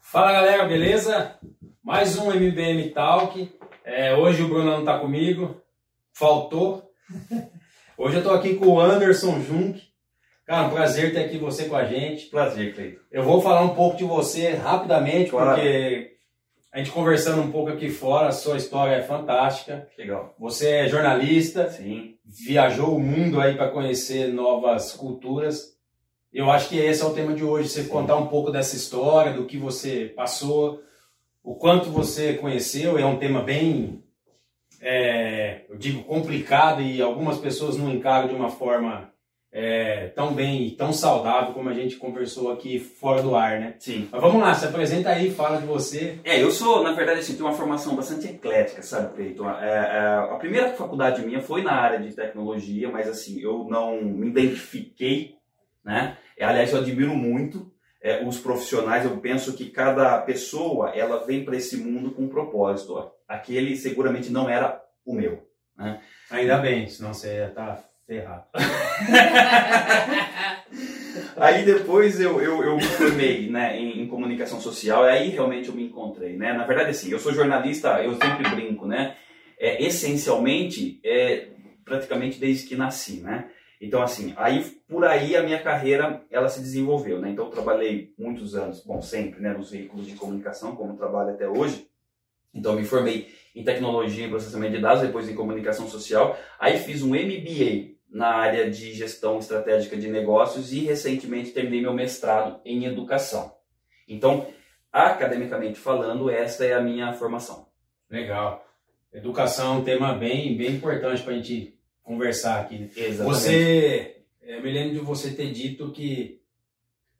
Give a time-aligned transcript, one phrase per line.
[0.00, 1.36] Fala galera, beleza?
[1.84, 3.48] Mais um MBM Talk.
[3.84, 5.60] É, hoje o Bruno não está comigo,
[6.12, 6.90] faltou.
[7.96, 9.82] Hoje eu estou aqui com o Anderson Junk.
[10.46, 12.26] Cara, um prazer ter aqui você com a gente.
[12.26, 13.00] Prazer, Cleiton.
[13.10, 15.54] Eu vou falar um pouco de você rapidamente, Claro.
[15.54, 16.17] porque
[16.78, 19.88] a gente conversando um pouco aqui fora, a sua história é fantástica.
[19.98, 20.32] Legal.
[20.38, 22.14] Você é jornalista, Sim.
[22.24, 25.76] viajou o mundo aí para conhecer novas culturas.
[26.32, 29.32] Eu acho que esse é o tema de hoje, você contar um pouco dessa história,
[29.32, 30.80] do que você passou,
[31.42, 32.96] o quanto você conheceu.
[32.96, 34.04] É um tema bem,
[34.80, 39.12] é, eu digo, complicado e algumas pessoas não encaram de uma forma
[39.50, 43.74] é, tão bem e tão saudável como a gente conversou aqui fora do ar, né?
[43.78, 44.08] Sim.
[44.12, 46.18] Mas vamos lá, se apresenta aí, fala de você.
[46.22, 49.48] É, eu sou, na verdade, assim, tenho uma formação bastante eclética, sabe, Cleiton?
[49.50, 54.02] É, é, a primeira faculdade minha foi na área de tecnologia, mas assim, eu não
[54.02, 55.36] me identifiquei,
[55.84, 56.18] né?
[56.36, 57.72] É, aliás, eu admiro muito
[58.24, 62.94] os profissionais, eu penso que cada pessoa, ela vem para esse mundo com um propósito.
[62.94, 63.10] ó.
[63.26, 65.42] Aquele seguramente não era o meu.
[66.30, 68.44] Ainda bem, senão você ia estar ferrado.
[71.36, 75.68] Aí depois eu, eu, eu me formei né, em, em comunicação social, e aí realmente
[75.68, 76.36] eu me encontrei.
[76.36, 76.52] Né?
[76.52, 79.16] Na verdade, assim, eu sou jornalista, eu sempre brinco, né?
[79.58, 81.48] É, essencialmente, é,
[81.84, 83.50] praticamente desde que nasci, né?
[83.80, 87.30] Então, assim, aí por aí a minha carreira, ela se desenvolveu, né?
[87.30, 89.52] Então, eu trabalhei muitos anos, bom, sempre, né?
[89.52, 91.86] Nos veículos de comunicação, como trabalho até hoje.
[92.54, 96.38] Então, me formei em tecnologia e processamento de dados, depois em comunicação social.
[96.58, 101.92] Aí fiz um MBA na área de gestão estratégica de negócios e recentemente terminei meu
[101.92, 103.54] mestrado em educação.
[104.08, 104.46] Então,
[104.92, 107.68] academicamente falando, essa é a minha formação.
[108.10, 108.66] Legal.
[109.12, 112.90] Educação é um tema bem, bem importante para a gente conversar aqui.
[112.96, 113.40] Exatamente.
[113.40, 116.40] Você, eu me lembro de você ter dito que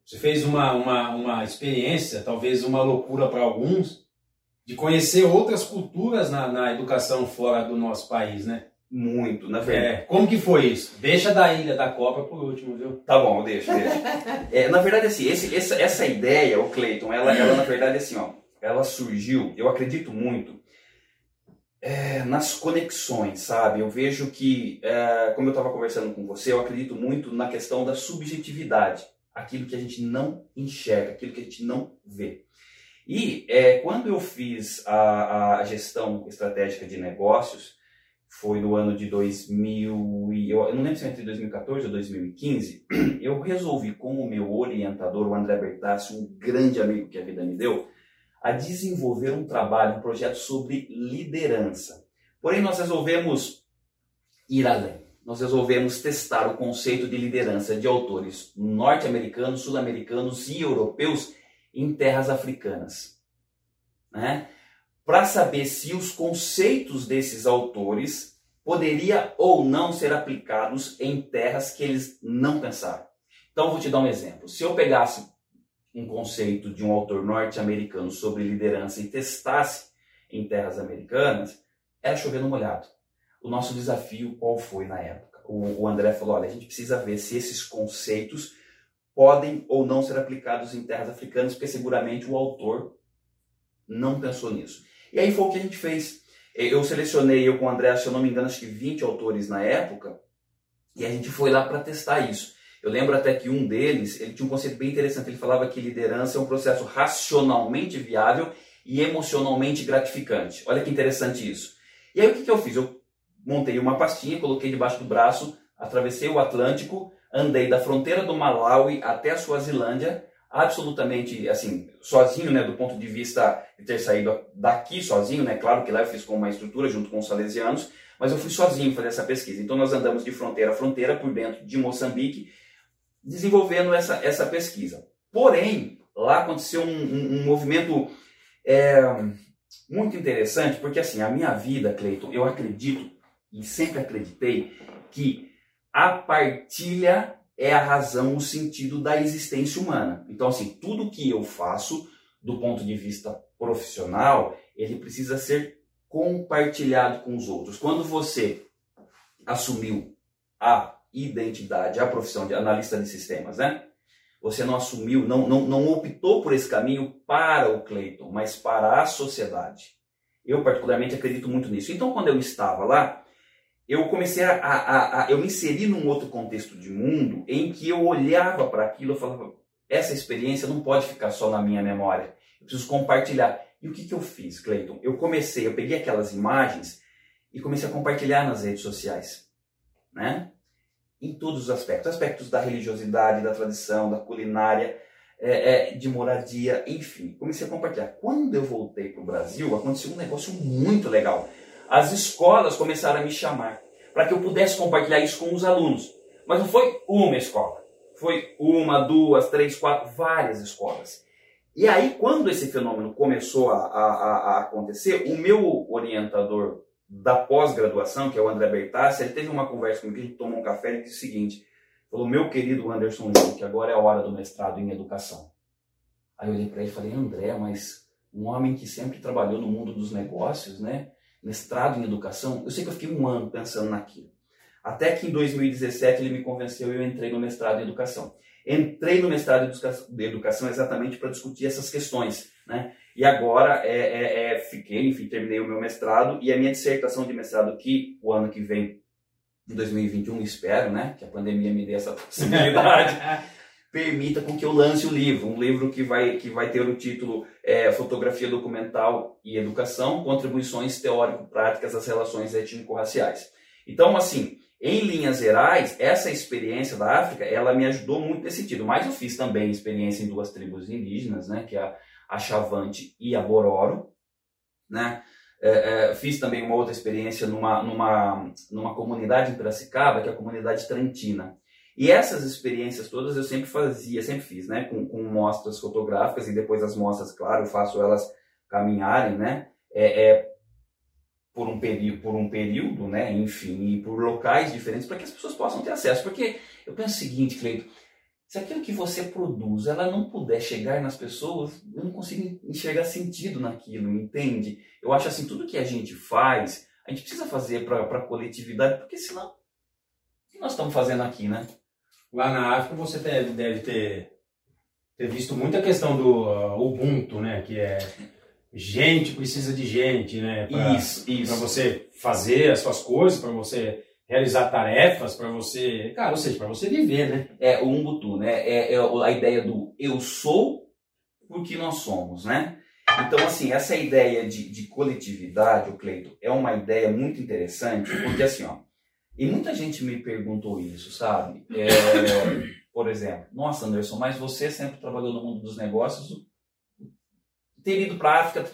[0.05, 4.07] você fez uma, uma, uma experiência, talvez uma loucura para alguns,
[4.65, 8.69] de conhecer outras culturas na, na educação fora do nosso país, né?
[8.91, 9.95] Muito, na verdade.
[9.95, 10.97] É, como que foi isso?
[10.99, 12.97] Deixa da Ilha da Copa por último, viu?
[13.05, 14.03] Tá bom, deixa, deixa.
[14.51, 18.17] É, na verdade, assim, esse, essa, essa ideia, o Cleiton, ela, ela, na verdade, assim,
[18.17, 18.31] ó,
[18.63, 20.59] ela surgiu, eu acredito muito,
[21.83, 23.81] é, nas conexões, sabe?
[23.81, 27.85] Eu vejo que, é, como eu estava conversando com você, eu acredito muito na questão
[27.85, 29.05] da subjetividade,
[29.35, 32.45] aquilo que a gente não enxerga, aquilo que a gente não vê.
[33.07, 37.78] E é, quando eu fiz a, a gestão estratégica de negócios,
[38.29, 42.87] foi no ano de 2000 e eu, não lembro se é entre 2014 ou 2015,
[43.21, 47.43] eu resolvi com o meu orientador, o André Bertassi, um grande amigo que a vida
[47.45, 47.89] me deu,
[48.43, 52.07] a desenvolver um trabalho, um projeto sobre liderança.
[52.41, 53.65] Porém, nós resolvemos
[54.49, 55.09] ir além.
[55.25, 61.35] Nós resolvemos testar o conceito de liderança de autores norte-americanos, sul-americanos e europeus
[61.75, 63.21] em terras africanas.
[64.11, 64.49] Né?
[65.09, 71.83] Para saber se os conceitos desses autores poderia ou não ser aplicados em terras que
[71.83, 73.07] eles não pensaram.
[73.51, 74.47] Então, vou te dar um exemplo.
[74.51, 75.27] Se eu pegasse
[75.95, 79.93] um conceito de um autor norte-americano sobre liderança e testasse
[80.31, 81.59] em terras americanas,
[82.03, 82.87] era chover no molhado.
[83.41, 85.41] O nosso desafio qual foi na época?
[85.47, 88.53] O, o André falou: olha, a gente precisa ver se esses conceitos
[89.15, 92.95] podem ou não ser aplicados em terras africanas, porque seguramente o autor
[93.89, 94.87] não pensou nisso.
[95.13, 96.21] E aí foi o que a gente fez.
[96.55, 99.49] Eu selecionei, eu com o André, se eu não me engano, acho que 20 autores
[99.49, 100.19] na época,
[100.97, 102.55] e a gente foi lá para testar isso.
[102.83, 105.81] Eu lembro até que um deles, ele tinha um conceito bem interessante, ele falava que
[105.81, 108.53] liderança é um processo racionalmente viável
[108.85, 110.65] e emocionalmente gratificante.
[110.67, 111.77] Olha que interessante isso.
[112.15, 112.75] E aí o que, que eu fiz?
[112.75, 113.01] Eu
[113.45, 119.01] montei uma pastinha, coloquei debaixo do braço, atravessei o Atlântico, andei da fronteira do Malawi
[119.03, 125.03] até a Suazilândia, absolutamente, assim, sozinho, né, do ponto de vista de ter saído daqui
[125.03, 128.33] sozinho, né, claro que lá eu fiz com uma estrutura junto com os salesianos, mas
[128.33, 129.63] eu fui sozinho fazer essa pesquisa.
[129.63, 132.51] Então nós andamos de fronteira a fronteira por dentro de Moçambique,
[133.23, 135.07] desenvolvendo essa, essa pesquisa.
[135.31, 138.11] Porém, lá aconteceu um, um, um movimento
[138.67, 139.01] é,
[139.89, 143.11] muito interessante, porque assim, a minha vida, Cleiton, eu acredito
[143.53, 144.77] e sempre acreditei
[145.11, 145.51] que
[145.93, 150.25] a partilha é a razão, o sentido da existência humana.
[150.29, 152.09] Então, assim, tudo que eu faço
[152.41, 157.77] do ponto de vista profissional, ele precisa ser compartilhado com os outros.
[157.77, 158.65] Quando você
[159.45, 160.17] assumiu
[160.61, 163.85] a identidade, a profissão de analista de sistemas, né?
[164.41, 169.03] Você não assumiu, não, não, não optou por esse caminho para o Clayton, mas para
[169.03, 169.97] a sociedade.
[170.45, 171.91] Eu particularmente acredito muito nisso.
[171.91, 173.18] Então, quando eu estava lá,
[173.89, 177.89] eu comecei a, a, a, eu me inseri num outro contexto de mundo em que
[177.89, 179.55] eu olhava para aquilo e falava,
[179.89, 183.65] essa experiência não pode ficar só na minha memória, eu preciso compartilhar.
[183.81, 184.99] E o que, que eu fiz, Cleiton?
[185.03, 187.01] Eu comecei, eu peguei aquelas imagens
[187.53, 189.49] e comecei a compartilhar nas redes sociais,
[190.13, 190.51] né?
[191.21, 195.01] Em todos os aspectos, aspectos da religiosidade, da tradição, da culinária,
[195.41, 198.09] é, é, de moradia, enfim, comecei a compartilhar.
[198.21, 201.49] Quando eu voltei para o Brasil, aconteceu um negócio muito legal
[201.89, 203.81] as escolas começaram a me chamar
[204.13, 206.13] para que eu pudesse compartilhar isso com os alunos.
[206.47, 207.85] Mas não foi uma escola,
[208.19, 211.25] foi uma, duas, três, quatro, várias escolas.
[211.77, 218.31] E aí, quando esse fenômeno começou a, a, a acontecer, o meu orientador da pós-graduação,
[218.31, 221.17] que é o André Bertassi, ele teve uma conversa comigo, tomou um café e disse
[221.17, 221.65] o seguinte,
[222.11, 225.53] falou, meu querido Anderson Lima, que agora é a hora do mestrado em educação.
[226.37, 229.69] Aí eu olhei para ele e falei, André, mas um homem que sempre trabalhou no
[229.69, 231.13] mundo dos negócios, né?
[231.43, 234.31] Mestrado em educação, eu sei que eu fiquei um ano pensando naquilo.
[234.83, 238.35] Até que em 2017 ele me convenceu e eu entrei no mestrado em educação.
[238.67, 239.71] Entrei no mestrado
[240.11, 242.95] de educação exatamente para discutir essas questões, né?
[243.17, 247.27] E agora é, é, é, fiquei, enfim, terminei o meu mestrado e a minha dissertação
[247.27, 249.01] de mestrado que o ano que vem,
[249.67, 251.17] de 2021, espero, né?
[251.19, 253.17] Que a pandemia me dê essa possibilidade.
[253.99, 256.95] permita com que eu lance o livro, um livro que vai, que vai ter o
[256.95, 263.51] título é, Fotografia Documental e Educação, Contribuições Teórico-Práticas das Relações Étnico-Raciais.
[263.85, 268.85] Então, assim, em linhas gerais, essa experiência da África, ela me ajudou muito nesse sentido,
[268.85, 271.97] mas eu fiz também experiência em duas tribos indígenas, né, que é
[272.29, 274.13] a Chavante e a Bororo,
[274.89, 275.25] né,
[275.61, 280.33] é, é, fiz também uma outra experiência numa, numa, numa comunidade em Piracicaba, que é
[280.33, 281.59] a comunidade Trentina.
[281.99, 284.85] E essas experiências todas eu sempre fazia, sempre fiz, né?
[284.85, 288.25] Com, com mostras fotográficas e depois as mostras, claro, eu faço elas
[288.69, 289.71] caminharem, né?
[289.93, 290.49] É, é
[291.53, 291.81] por um
[292.23, 293.33] por um período, né?
[293.33, 296.23] Enfim, e por locais diferentes para que as pessoas possam ter acesso.
[296.23, 297.91] Porque eu penso o seguinte, Cleito,
[298.47, 303.07] se aquilo que você produz, ela não puder chegar nas pessoas, eu não consigo enxergar
[303.07, 304.79] sentido naquilo, entende?
[305.03, 309.01] Eu acho assim, tudo que a gente faz, a gente precisa fazer para a coletividade,
[309.01, 309.55] porque senão, o
[310.49, 311.67] que nós estamos fazendo aqui, né?
[312.33, 314.33] Lá na África você deve, deve ter,
[315.17, 317.63] ter visto muita questão do uh, Ubuntu, né?
[317.63, 317.99] Que é
[318.73, 320.67] gente precisa de gente, né?
[320.67, 321.53] Pra, isso, isso.
[321.53, 326.59] Para você fazer as suas coisas, para você realizar tarefas, para você, cara, ou seja,
[326.59, 327.49] para você viver, né?
[327.59, 328.53] É o Ubuntu, né?
[328.69, 330.87] É, é a ideia do eu sou
[331.49, 332.79] porque nós somos, né?
[333.27, 338.43] Então, assim, essa ideia de, de coletividade, o Cleito, é uma ideia muito interessante, porque
[338.43, 338.77] assim, ó,
[339.39, 341.65] e muita gente me perguntou isso, sabe?
[341.71, 341.87] É,
[342.93, 346.45] por exemplo, nossa, Anderson, mas você sempre trabalhou no mundo dos negócios,
[347.85, 348.69] ter ido para a África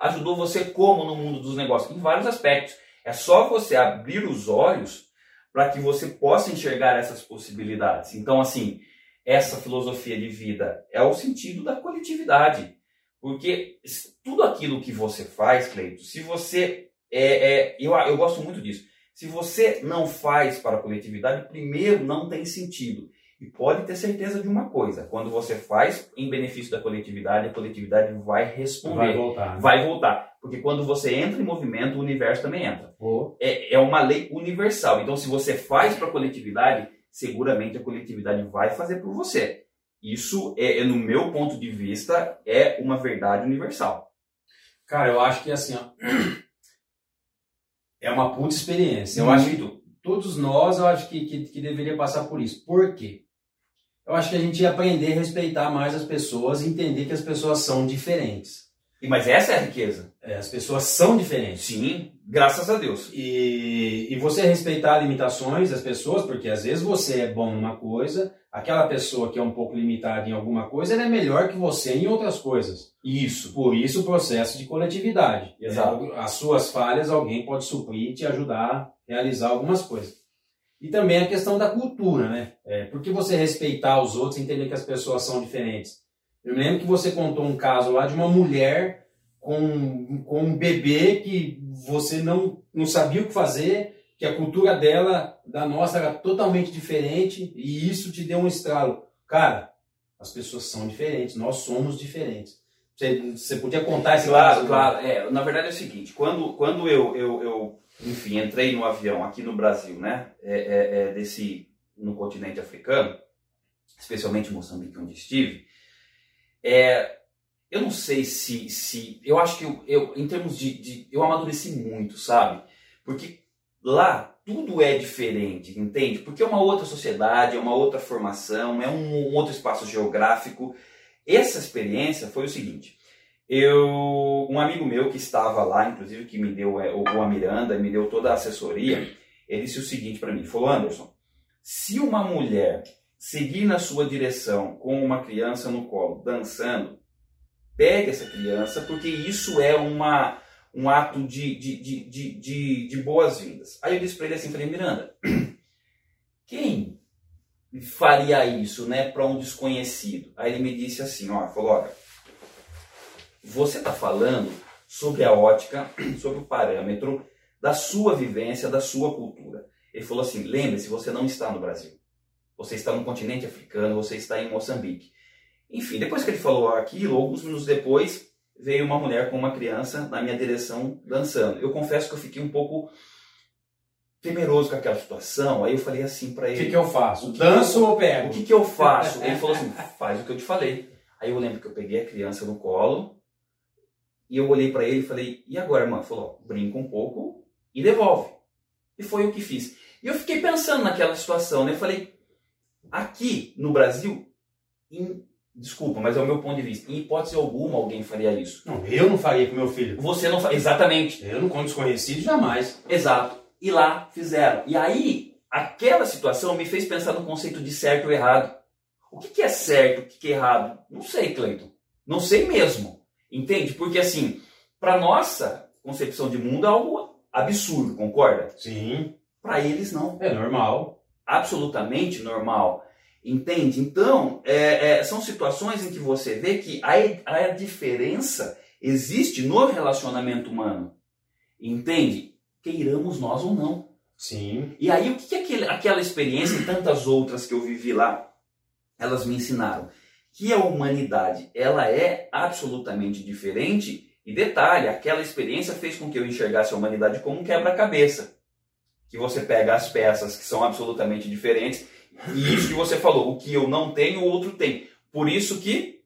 [0.00, 1.96] ajudou você como no mundo dos negócios?
[1.96, 2.74] Em vários aspectos.
[3.04, 5.06] É só você abrir os olhos
[5.52, 8.14] para que você possa enxergar essas possibilidades.
[8.14, 8.80] Então, assim,
[9.24, 12.76] essa filosofia de vida é o sentido da coletividade.
[13.20, 13.78] Porque
[14.22, 16.90] tudo aquilo que você faz, Cleito, se você.
[17.10, 18.84] É, é, eu, eu gosto muito disso.
[19.18, 23.10] Se você não faz para a coletividade, primeiro não tem sentido.
[23.40, 27.52] E pode ter certeza de uma coisa: quando você faz em benefício da coletividade, a
[27.52, 28.96] coletividade vai responder.
[28.96, 29.58] Vai voltar.
[29.58, 30.34] Vai voltar.
[30.40, 32.94] Porque quando você entra em movimento, o universo também entra.
[32.96, 33.34] Oh.
[33.40, 35.02] É, é uma lei universal.
[35.02, 39.64] Então, se você faz para a coletividade, seguramente a coletividade vai fazer por você.
[40.00, 44.12] Isso, é, é, no meu ponto de vista, é uma verdade universal.
[44.86, 45.90] Cara, eu acho que assim, ó,
[48.00, 49.20] é uma puta experiência.
[49.20, 52.64] Eu acho que todos nós, eu acho que, que, que deveria passar por isso.
[52.64, 53.22] Por quê?
[54.06, 57.12] Eu acho que a gente ia aprender a respeitar mais as pessoas e entender que
[57.12, 58.68] as pessoas são diferentes.
[59.02, 60.12] E, mas essa é a riqueza.
[60.22, 61.64] É, as pessoas são diferentes.
[61.64, 63.10] Sim, graças a Deus.
[63.14, 68.34] E, e você respeitar limitações das pessoas, porque às vezes você é bom numa coisa,
[68.52, 71.94] aquela pessoa que é um pouco limitada em alguma coisa, ela é melhor que você
[71.94, 72.92] em outras coisas.
[73.02, 73.54] Isso.
[73.54, 75.56] Por isso o processo de coletividade.
[75.58, 76.12] Exato.
[76.12, 80.18] É, as suas falhas alguém pode suprir e te ajudar a realizar algumas coisas.
[80.80, 82.52] E também a questão da cultura, né?
[82.64, 86.06] É, porque você respeitar os outros e entender que as pessoas são diferentes.
[86.44, 89.07] Eu me lembro que você contou um caso lá de uma mulher
[89.48, 94.76] com, com um bebê que você não, não sabia o que fazer, que a cultura
[94.76, 99.06] dela, da nossa, era totalmente diferente e isso te deu um estralo.
[99.26, 99.72] Cara,
[100.20, 102.60] as pessoas são diferentes, nós somos diferentes.
[102.94, 104.66] Você, você podia contar esse claro, caso?
[104.66, 108.84] Claro, é, na verdade é o seguinte, quando, quando eu, eu, eu, enfim, entrei no
[108.84, 113.18] avião aqui no Brasil, né, é, é, é desse, no continente africano,
[113.98, 115.64] especialmente Moçambique, onde estive,
[116.62, 117.17] é,
[117.70, 121.22] eu não sei se, se eu acho que eu, eu em termos de, de, eu
[121.22, 122.62] amadureci muito, sabe?
[123.04, 123.40] Porque
[123.82, 126.20] lá tudo é diferente, entende?
[126.20, 130.74] Porque é uma outra sociedade, é uma outra formação, é um, um outro espaço geográfico.
[131.26, 132.96] Essa experiência foi o seguinte:
[133.48, 137.78] eu, um amigo meu que estava lá, inclusive que me deu é, o, a Miranda,
[137.78, 139.14] me deu toda a assessoria,
[139.46, 141.12] ele disse o seguinte para mim: falou, Anderson,
[141.62, 142.82] se uma mulher
[143.18, 146.98] seguir na sua direção com uma criança no colo, dançando,
[147.78, 150.42] pegue essa criança, porque isso é uma,
[150.74, 153.78] um ato de, de, de, de, de, boas-vindas.
[153.80, 155.14] Aí eu disse para ele assim, falei, Miranda,
[156.44, 157.00] quem
[157.96, 160.32] faria isso, né, para um desconhecido?
[160.36, 161.90] Aí ele me disse assim, ó, falou, olha,
[163.44, 164.52] você está falando
[164.86, 165.88] sobre a ótica,
[166.20, 167.24] sobre o parâmetro
[167.60, 169.66] da sua vivência, da sua cultura.
[169.92, 171.98] Ele falou assim: lembre-se, você não está no Brasil.
[172.56, 175.12] Você está no continente africano, você está em Moçambique.
[175.70, 180.08] Enfim, depois que ele falou aquilo, alguns minutos depois, veio uma mulher com uma criança
[180.08, 181.60] na minha direção dançando.
[181.60, 182.90] Eu confesso que eu fiquei um pouco
[184.20, 185.64] temeroso com aquela situação.
[185.64, 187.32] Aí eu falei assim para ele: O que, que eu faço?
[187.32, 188.28] Danço ou pego?
[188.28, 189.22] O que, que eu faço?
[189.24, 190.90] ele falou assim: faz o que eu te falei.
[191.20, 193.20] Aí eu lembro que eu peguei a criança no colo
[194.28, 196.02] e eu olhei para ele e falei: e agora, irmã?
[196.02, 198.32] Falou: brinca um pouco e devolve.
[198.98, 199.76] E foi o que fiz.
[200.02, 201.72] E eu fiquei pensando naquela situação, né?
[201.72, 202.18] Eu falei:
[202.90, 204.26] aqui no Brasil,
[204.90, 205.27] em,
[205.58, 208.62] desculpa, mas é o meu ponto de vista, em hipótese alguma alguém faria isso.
[208.64, 210.00] Não, eu não faria com meu filho.
[210.00, 211.24] Você não faria, exatamente.
[211.26, 212.82] Eu não com desconhecido, jamais.
[212.88, 213.36] Exato.
[213.60, 214.62] E lá fizeram.
[214.66, 218.56] E aí, aquela situação me fez pensar no conceito de certo ou errado.
[219.10, 220.78] O que, que é certo, o que, que é errado?
[220.88, 221.70] Não sei, Cleiton.
[222.06, 223.00] Não sei mesmo.
[223.30, 223.74] Entende?
[223.74, 224.40] Porque assim,
[224.78, 228.50] para nossa concepção de mundo é algo absurdo, concorda?
[228.56, 229.14] Sim.
[229.42, 230.18] Para eles não.
[230.20, 231.02] É normal.
[231.26, 232.84] Absolutamente normal.
[233.24, 233.80] Entende?
[233.80, 236.92] Então, é, é, são situações em que você vê que a,
[237.26, 240.94] a diferença existe no relacionamento humano.
[241.60, 242.34] Entende?
[242.62, 243.88] Queiramos nós ou não.
[244.16, 244.74] Sim.
[244.80, 248.32] E aí, o que, que aquele, aquela experiência e tantas outras que eu vivi lá,
[248.98, 249.88] elas me ensinaram?
[250.32, 256.26] Que a humanidade, ela é absolutamente diferente e detalhe, aquela experiência fez com que eu
[256.26, 258.36] enxergasse a humanidade como um quebra-cabeça.
[259.08, 261.86] Que você pega as peças que são absolutamente diferentes
[262.34, 264.88] e isso que você falou, o que eu não tenho, o outro tem.
[265.12, 266.00] Por isso que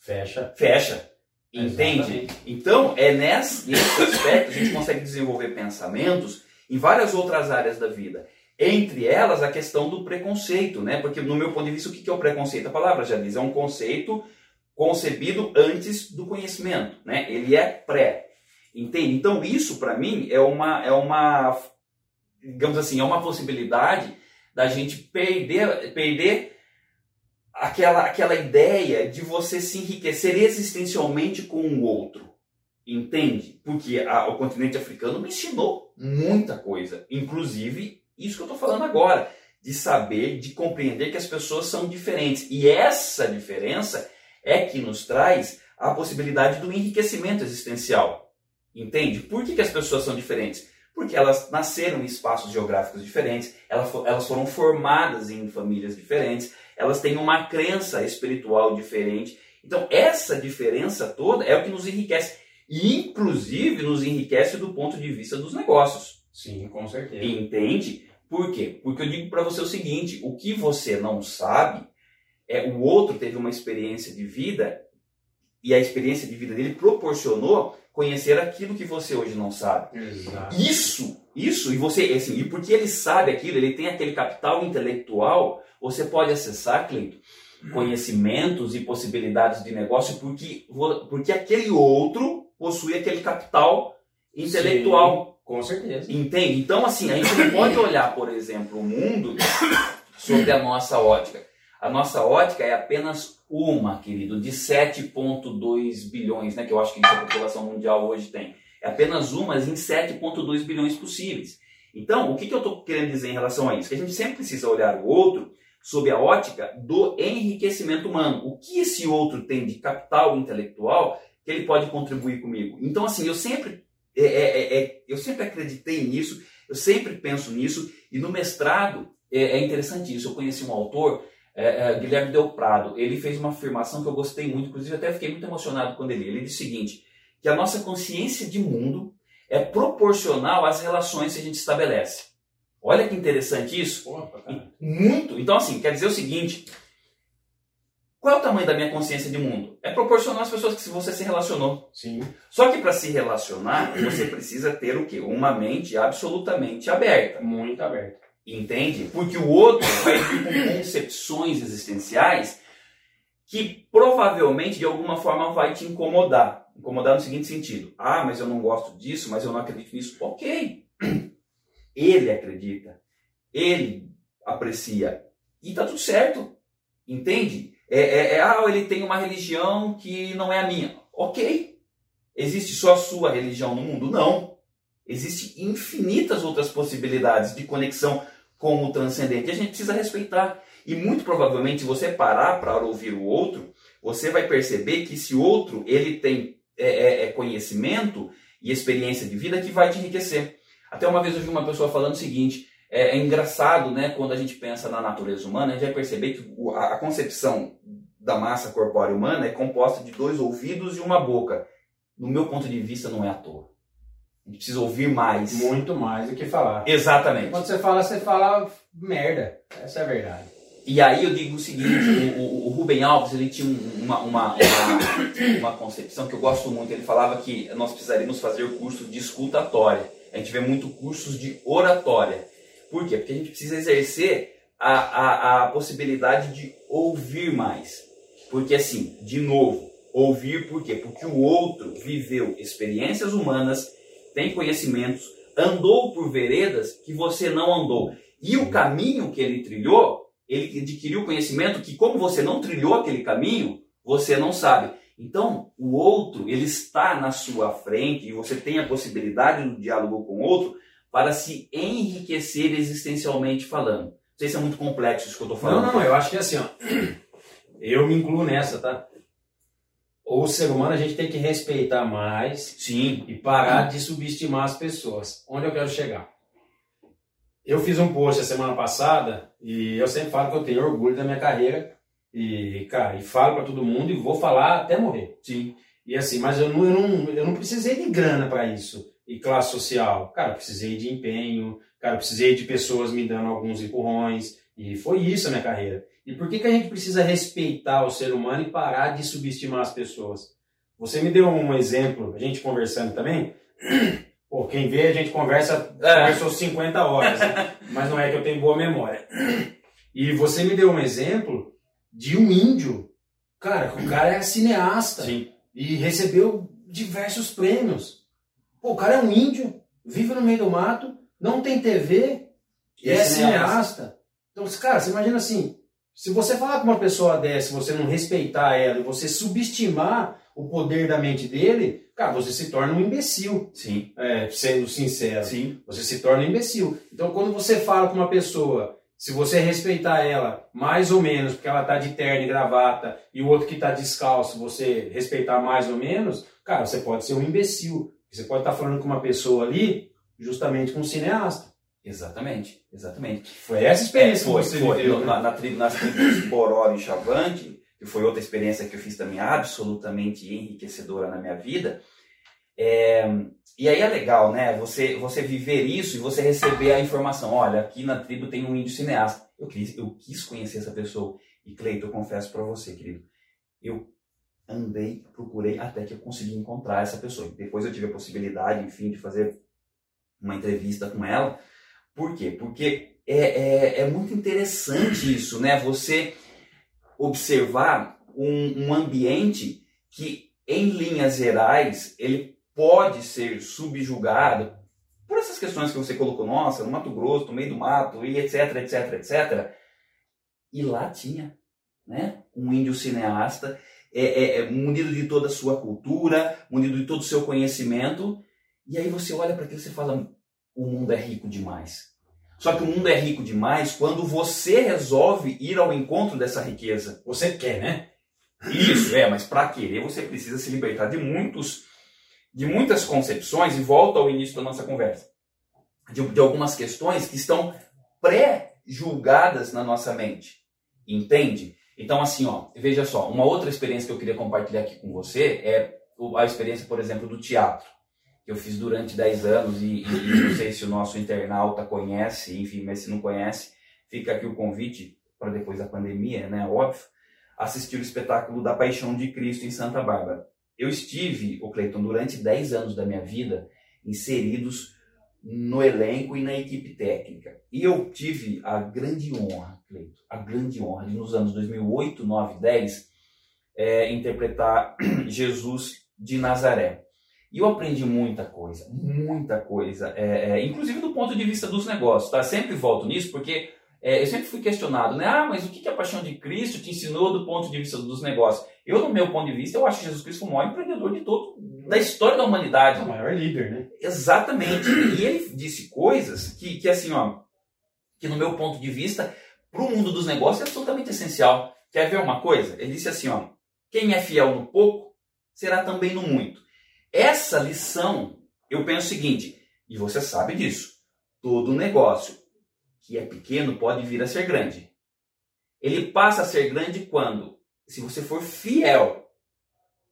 [0.00, 0.52] fecha.
[0.56, 1.10] Fecha.
[1.52, 2.00] Entende?
[2.00, 2.34] Exatamente.
[2.46, 7.78] Então, é nesse, nesse aspecto que a gente consegue desenvolver pensamentos em várias outras áreas
[7.78, 8.26] da vida.
[8.58, 11.00] Entre elas, a questão do preconceito, né?
[11.00, 12.66] Porque, no meu ponto de vista, o que é o preconceito?
[12.66, 14.24] A palavra já diz, é um conceito
[14.74, 17.26] concebido antes do conhecimento, né?
[17.30, 18.30] Ele é pré.
[18.74, 19.14] Entende?
[19.14, 21.56] Então, isso, para mim, é uma, é uma,
[22.42, 24.12] digamos assim, é uma possibilidade
[24.54, 26.56] da gente perder, perder
[27.52, 32.32] aquela, aquela ideia de você se enriquecer existencialmente com o outro.
[32.86, 33.60] Entende?
[33.64, 38.84] Porque a, o continente africano me ensinou muita coisa, inclusive isso que eu estou falando
[38.84, 39.30] agora,
[39.62, 42.46] de saber, de compreender que as pessoas são diferentes.
[42.50, 44.10] E essa diferença
[44.42, 48.32] é que nos traz a possibilidade do enriquecimento existencial.
[48.74, 49.20] Entende?
[49.20, 50.68] Por que, que as pessoas são diferentes?
[50.94, 57.16] Porque elas nasceram em espaços geográficos diferentes, elas foram formadas em famílias diferentes, elas têm
[57.16, 59.38] uma crença espiritual diferente.
[59.64, 62.38] Então, essa diferença toda é o que nos enriquece.
[62.68, 66.22] E, inclusive, nos enriquece do ponto de vista dos negócios.
[66.32, 67.24] Sim, com certeza.
[67.24, 68.08] Entende?
[68.28, 68.80] Por quê?
[68.82, 71.86] Porque eu digo para você o seguinte: o que você não sabe
[72.48, 74.83] é o outro teve uma experiência de vida
[75.64, 79.98] e a experiência de vida dele proporcionou conhecer aquilo que você hoje não sabe.
[79.98, 80.60] Exato.
[80.60, 85.62] Isso, isso, e você, assim, e porque ele sabe aquilo, ele tem aquele capital intelectual,
[85.80, 87.18] você pode acessar, Cleito,
[87.72, 90.66] conhecimentos e possibilidades de negócio porque,
[91.08, 93.96] porque aquele outro possui aquele capital
[94.36, 95.24] intelectual.
[95.24, 96.12] Sim, com certeza.
[96.12, 96.60] Entende?
[96.60, 99.36] Então, assim, a gente não pode olhar, por exemplo, o mundo
[100.18, 101.42] sobre a nossa ótica.
[101.80, 107.00] A nossa ótica é apenas uma, querido, de 7,2 bilhões, né, que eu acho que
[107.04, 108.56] a população mundial hoje tem.
[108.82, 111.60] É apenas uma em 7,2 bilhões possíveis.
[111.94, 113.88] Então, o que, que eu estou querendo dizer em relação a isso?
[113.88, 118.44] Que a gente sempre precisa olhar o outro sob a ótica do enriquecimento humano.
[118.44, 122.76] O que esse outro tem de capital intelectual que ele pode contribuir comigo?
[122.80, 123.84] Então, assim, eu sempre,
[124.16, 129.64] é, é, é, eu sempre acreditei nisso, eu sempre penso nisso, e no mestrado é,
[129.64, 130.30] interessante isso.
[130.30, 134.14] Eu conheci um autor é, é, Guilherme Del Prado, ele fez uma afirmação que eu
[134.14, 136.26] gostei muito, inclusive até fiquei muito emocionado quando ele.
[136.26, 137.04] Ele disse o seguinte:
[137.40, 139.14] que a nossa consciência de mundo
[139.48, 142.34] é proporcional às relações que a gente estabelece.
[142.82, 144.10] Olha que interessante isso.
[144.10, 144.42] Opa,
[144.80, 145.38] muito.
[145.38, 146.66] Então, assim, quer dizer o seguinte:
[148.18, 149.78] Qual é o tamanho da minha consciência de mundo?
[149.80, 151.88] É proporcional às pessoas que você se relacionou.
[151.92, 152.20] Sim.
[152.50, 155.20] Só que para se relacionar, você precisa ter o quê?
[155.20, 157.40] Uma mente absolutamente aberta.
[157.40, 158.23] Muito aberta.
[158.46, 159.08] Entende?
[159.12, 162.60] Porque o outro vai vir com concepções existenciais
[163.46, 166.66] que provavelmente de alguma forma vai te incomodar.
[166.76, 170.16] Incomodar no seguinte sentido: ah, mas eu não gosto disso, mas eu não acredito nisso.
[170.20, 170.84] Ok.
[171.94, 173.00] Ele acredita,
[173.52, 174.10] ele
[174.44, 175.24] aprecia
[175.62, 176.56] e tá tudo certo.
[177.06, 177.72] Entende?
[177.88, 181.00] É, é, é, ah, ele tem uma religião que não é a minha.
[181.12, 181.78] Ok.
[182.34, 184.10] Existe só a sua religião no mundo?
[184.10, 184.58] Não.
[185.06, 188.26] Existem infinitas outras possibilidades de conexão
[188.58, 189.50] com o transcendente.
[189.50, 190.62] A gente precisa respeitar.
[190.86, 195.34] E muito provavelmente, se você parar para ouvir o outro, você vai perceber que esse
[195.34, 198.30] outro ele tem é, é, é, conhecimento
[198.60, 200.56] e experiência de vida que vai te enriquecer.
[200.90, 204.32] Até uma vez eu vi uma pessoa falando o seguinte: é, é, engraçado, né, quando
[204.32, 207.78] a gente pensa na natureza humana, a gente vai perceber que a concepção
[208.20, 211.66] da massa corpórea humana é composta de dois ouvidos e uma boca.
[212.16, 213.73] No meu ponto de vista, não é à toa.
[214.46, 215.54] A gente precisa ouvir mais.
[215.54, 216.84] Muito mais do que falar.
[216.86, 217.50] Exatamente.
[217.50, 219.58] Quando você fala, você fala merda.
[219.82, 220.54] Essa é a verdade.
[220.86, 224.54] E aí eu digo o seguinte, o, o, o Rubem Alves ele tinha uma, uma,
[224.54, 226.92] uma, uma, concepção que eu gosto muito.
[226.92, 230.04] Ele falava que nós precisaríamos fazer cursos de escutatória.
[230.30, 232.46] A gente vê muito cursos de oratória.
[232.90, 233.16] Por quê?
[233.16, 238.02] Porque a gente precisa exercer a, a, a possibilidade de ouvir mais.
[238.50, 240.96] Porque assim, de novo, ouvir por quê?
[240.96, 243.90] Porque o outro viveu experiências humanas,
[244.34, 245.24] tem conhecimentos,
[245.56, 248.14] andou por veredas que você não andou.
[248.42, 253.22] E o caminho que ele trilhou, ele adquiriu conhecimento que como você não trilhou aquele
[253.22, 254.92] caminho, você não sabe.
[255.18, 260.24] Então, o outro, ele está na sua frente e você tem a possibilidade do diálogo
[260.24, 260.76] com o outro
[261.10, 264.06] para se enriquecer existencialmente falando.
[264.06, 265.86] Não sei se é muito complexo isso que eu estou falando.
[265.86, 266.64] Não, não, eu acho que é assim, ó.
[267.80, 269.06] Eu me incluo nessa, tá?
[270.24, 273.24] O ser humano a gente tem que respeitar mais Sim.
[273.28, 275.44] e parar de subestimar as pessoas.
[275.48, 276.32] Onde eu quero chegar?
[277.64, 281.16] Eu fiz um post a semana passada e eu sempre falo que eu tenho orgulho
[281.16, 281.96] da minha carreira
[282.32, 285.38] e, cara, e falo para todo mundo e vou falar até morrer.
[285.42, 285.76] Sim.
[286.06, 289.38] E assim, mas eu não, eu não, eu não precisei de grana para isso e
[289.38, 290.32] classe social.
[290.32, 295.20] Cara, eu precisei de empenho, cara, precisei de pessoas me dando alguns empurrões, e foi
[295.20, 296.04] isso a minha carreira.
[296.26, 299.80] E por que, que a gente precisa respeitar o ser humano e parar de subestimar
[299.80, 300.54] as pessoas?
[300.98, 303.54] Você me deu um exemplo, a gente conversando também.
[304.48, 306.20] Pô, quem vê, a gente conversa, é.
[306.20, 307.76] conversou 50 horas, né?
[307.90, 309.26] mas não é que eu tenho boa memória.
[310.16, 311.74] E você me deu um exemplo
[312.12, 313.10] de um índio.
[313.58, 315.48] Cara, o cara é cineasta Sim.
[315.74, 318.24] e recebeu diversos prêmios.
[318.80, 322.48] Pô, o cara é um índio, vive no meio do mato, não tem TV
[323.02, 324.16] e é, é cineasta.
[324.54, 325.76] Então, cara, você imagina assim,
[326.14, 331.08] se você falar com uma pessoa dessa, você não respeitar ela, você subestimar o poder
[331.08, 333.72] da mente dele, cara, você se torna um imbecil.
[333.74, 334.12] Sim.
[334.16, 335.44] É, sendo sincero.
[335.44, 335.82] Sim.
[335.88, 336.96] Você se torna um imbecil.
[337.12, 341.66] Então, quando você fala com uma pessoa, se você respeitar ela mais ou menos, porque
[341.66, 345.88] ela tá de terno e gravata, e o outro que tá descalço, você respeitar mais
[345.88, 348.14] ou menos, cara, você pode ser um imbecil.
[348.30, 351.73] Você pode estar falando com uma pessoa ali, justamente com um cineasta.
[352.04, 353.50] Exatamente, exatamente.
[353.50, 354.96] Foi essa experiência é, foi, que você foi.
[354.98, 355.20] viveu.
[355.20, 355.26] Né?
[355.26, 359.40] Na, na, nas tribos Boró e Chavante, que foi outra experiência que eu fiz também
[359.40, 362.02] absolutamente enriquecedora na minha vida.
[362.76, 363.24] É,
[363.78, 364.76] e aí é legal, né?
[364.76, 367.54] Você, você viver isso e você receber a informação.
[367.54, 369.48] Olha, aqui na tribo tem um índio cineasta.
[369.58, 371.38] Eu quis, eu quis conhecer essa pessoa.
[371.64, 373.24] E Cleito, eu confesso para você, querido,
[373.80, 374.06] eu
[374.68, 377.50] andei, procurei até que eu consegui encontrar essa pessoa.
[377.56, 379.58] Depois eu tive a possibilidade, enfim, de fazer
[380.40, 381.58] uma entrevista com ela.
[382.14, 382.50] Por quê?
[382.50, 385.80] Porque é, é, é muito interessante isso, né?
[385.80, 386.34] Você
[387.18, 394.76] observar um, um ambiente que, em linhas gerais, ele pode ser subjugado
[395.26, 398.38] por essas questões que você colocou, nossa, no Mato Grosso, no meio do mato, e
[398.38, 399.74] etc, etc, etc.
[400.72, 401.56] E lá tinha
[402.06, 402.42] né?
[402.54, 403.80] um índio cineasta
[404.12, 408.40] é, é, é, munido de toda a sua cultura, munido de todo o seu conhecimento,
[408.86, 410.30] e aí você olha para aquilo e fala:
[410.74, 412.12] o mundo é rico demais.
[412.58, 417.22] Só que o mundo é rico demais quando você resolve ir ao encontro dessa riqueza.
[417.26, 418.10] Você quer, né?
[418.70, 421.84] Isso, é, mas para querer você precisa se libertar de muitos
[422.54, 425.28] de muitas concepções, e volta ao início da nossa conversa,
[426.12, 427.74] de, de algumas questões que estão
[428.20, 430.60] pré-julgadas na nossa mente.
[431.06, 431.76] Entende?
[431.98, 435.60] Então, assim, ó, veja só, uma outra experiência que eu queria compartilhar aqui com você
[435.64, 435.98] é
[436.36, 437.86] a experiência, por exemplo, do teatro,
[438.44, 442.60] que eu fiz durante 10 anos e, e, não sei se o nosso internauta conhece,
[442.60, 443.72] enfim, mas se não conhece,
[444.08, 447.02] fica aqui o convite para depois da pandemia, né, óbvio,
[447.58, 450.46] assistir o espetáculo da Paixão de Cristo em Santa Bárbara.
[450.76, 453.68] Eu estive, o Cleiton, durante 10 anos da minha vida
[454.04, 454.94] inseridos
[455.42, 457.56] no elenco e na equipe técnica.
[457.72, 462.60] E eu tive a grande honra, Cleiton, a grande honra de nos anos 2008, 9,
[462.60, 463.08] 10,
[463.76, 467.03] é, interpretar Jesus de Nazaré.
[467.54, 471.86] E eu aprendi muita coisa, muita coisa, é, é, inclusive do ponto de vista dos
[471.86, 472.42] negócios, tá?
[472.42, 473.70] Sempre volto nisso porque
[474.02, 475.24] é, eu sempre fui questionado, né?
[475.24, 478.20] Ah, mas o que a paixão de Cristo te ensinou do ponto de vista dos
[478.22, 478.68] negócios?
[478.84, 481.54] Eu, no meu ponto de vista, eu acho Jesus Cristo o maior empreendedor de todo,
[481.88, 483.02] da história da humanidade.
[483.02, 483.86] O maior líder, né?
[484.00, 484.90] Exatamente.
[484.90, 487.38] E ele disse coisas que, que assim, ó,
[488.18, 489.32] que no meu ponto de vista,
[489.70, 491.72] para o mundo dos negócios é absolutamente essencial.
[491.92, 492.74] Quer ver uma coisa?
[492.82, 493.50] Ele disse assim, ó,
[493.92, 495.14] quem é fiel no pouco,
[495.54, 496.63] será também no muito.
[497.14, 499.56] Essa lição, eu penso o seguinte,
[499.88, 500.94] e você sabe disso,
[501.40, 502.36] todo negócio
[503.02, 504.90] que é pequeno pode vir a ser grande.
[505.80, 509.28] Ele passa a ser grande quando, se você for fiel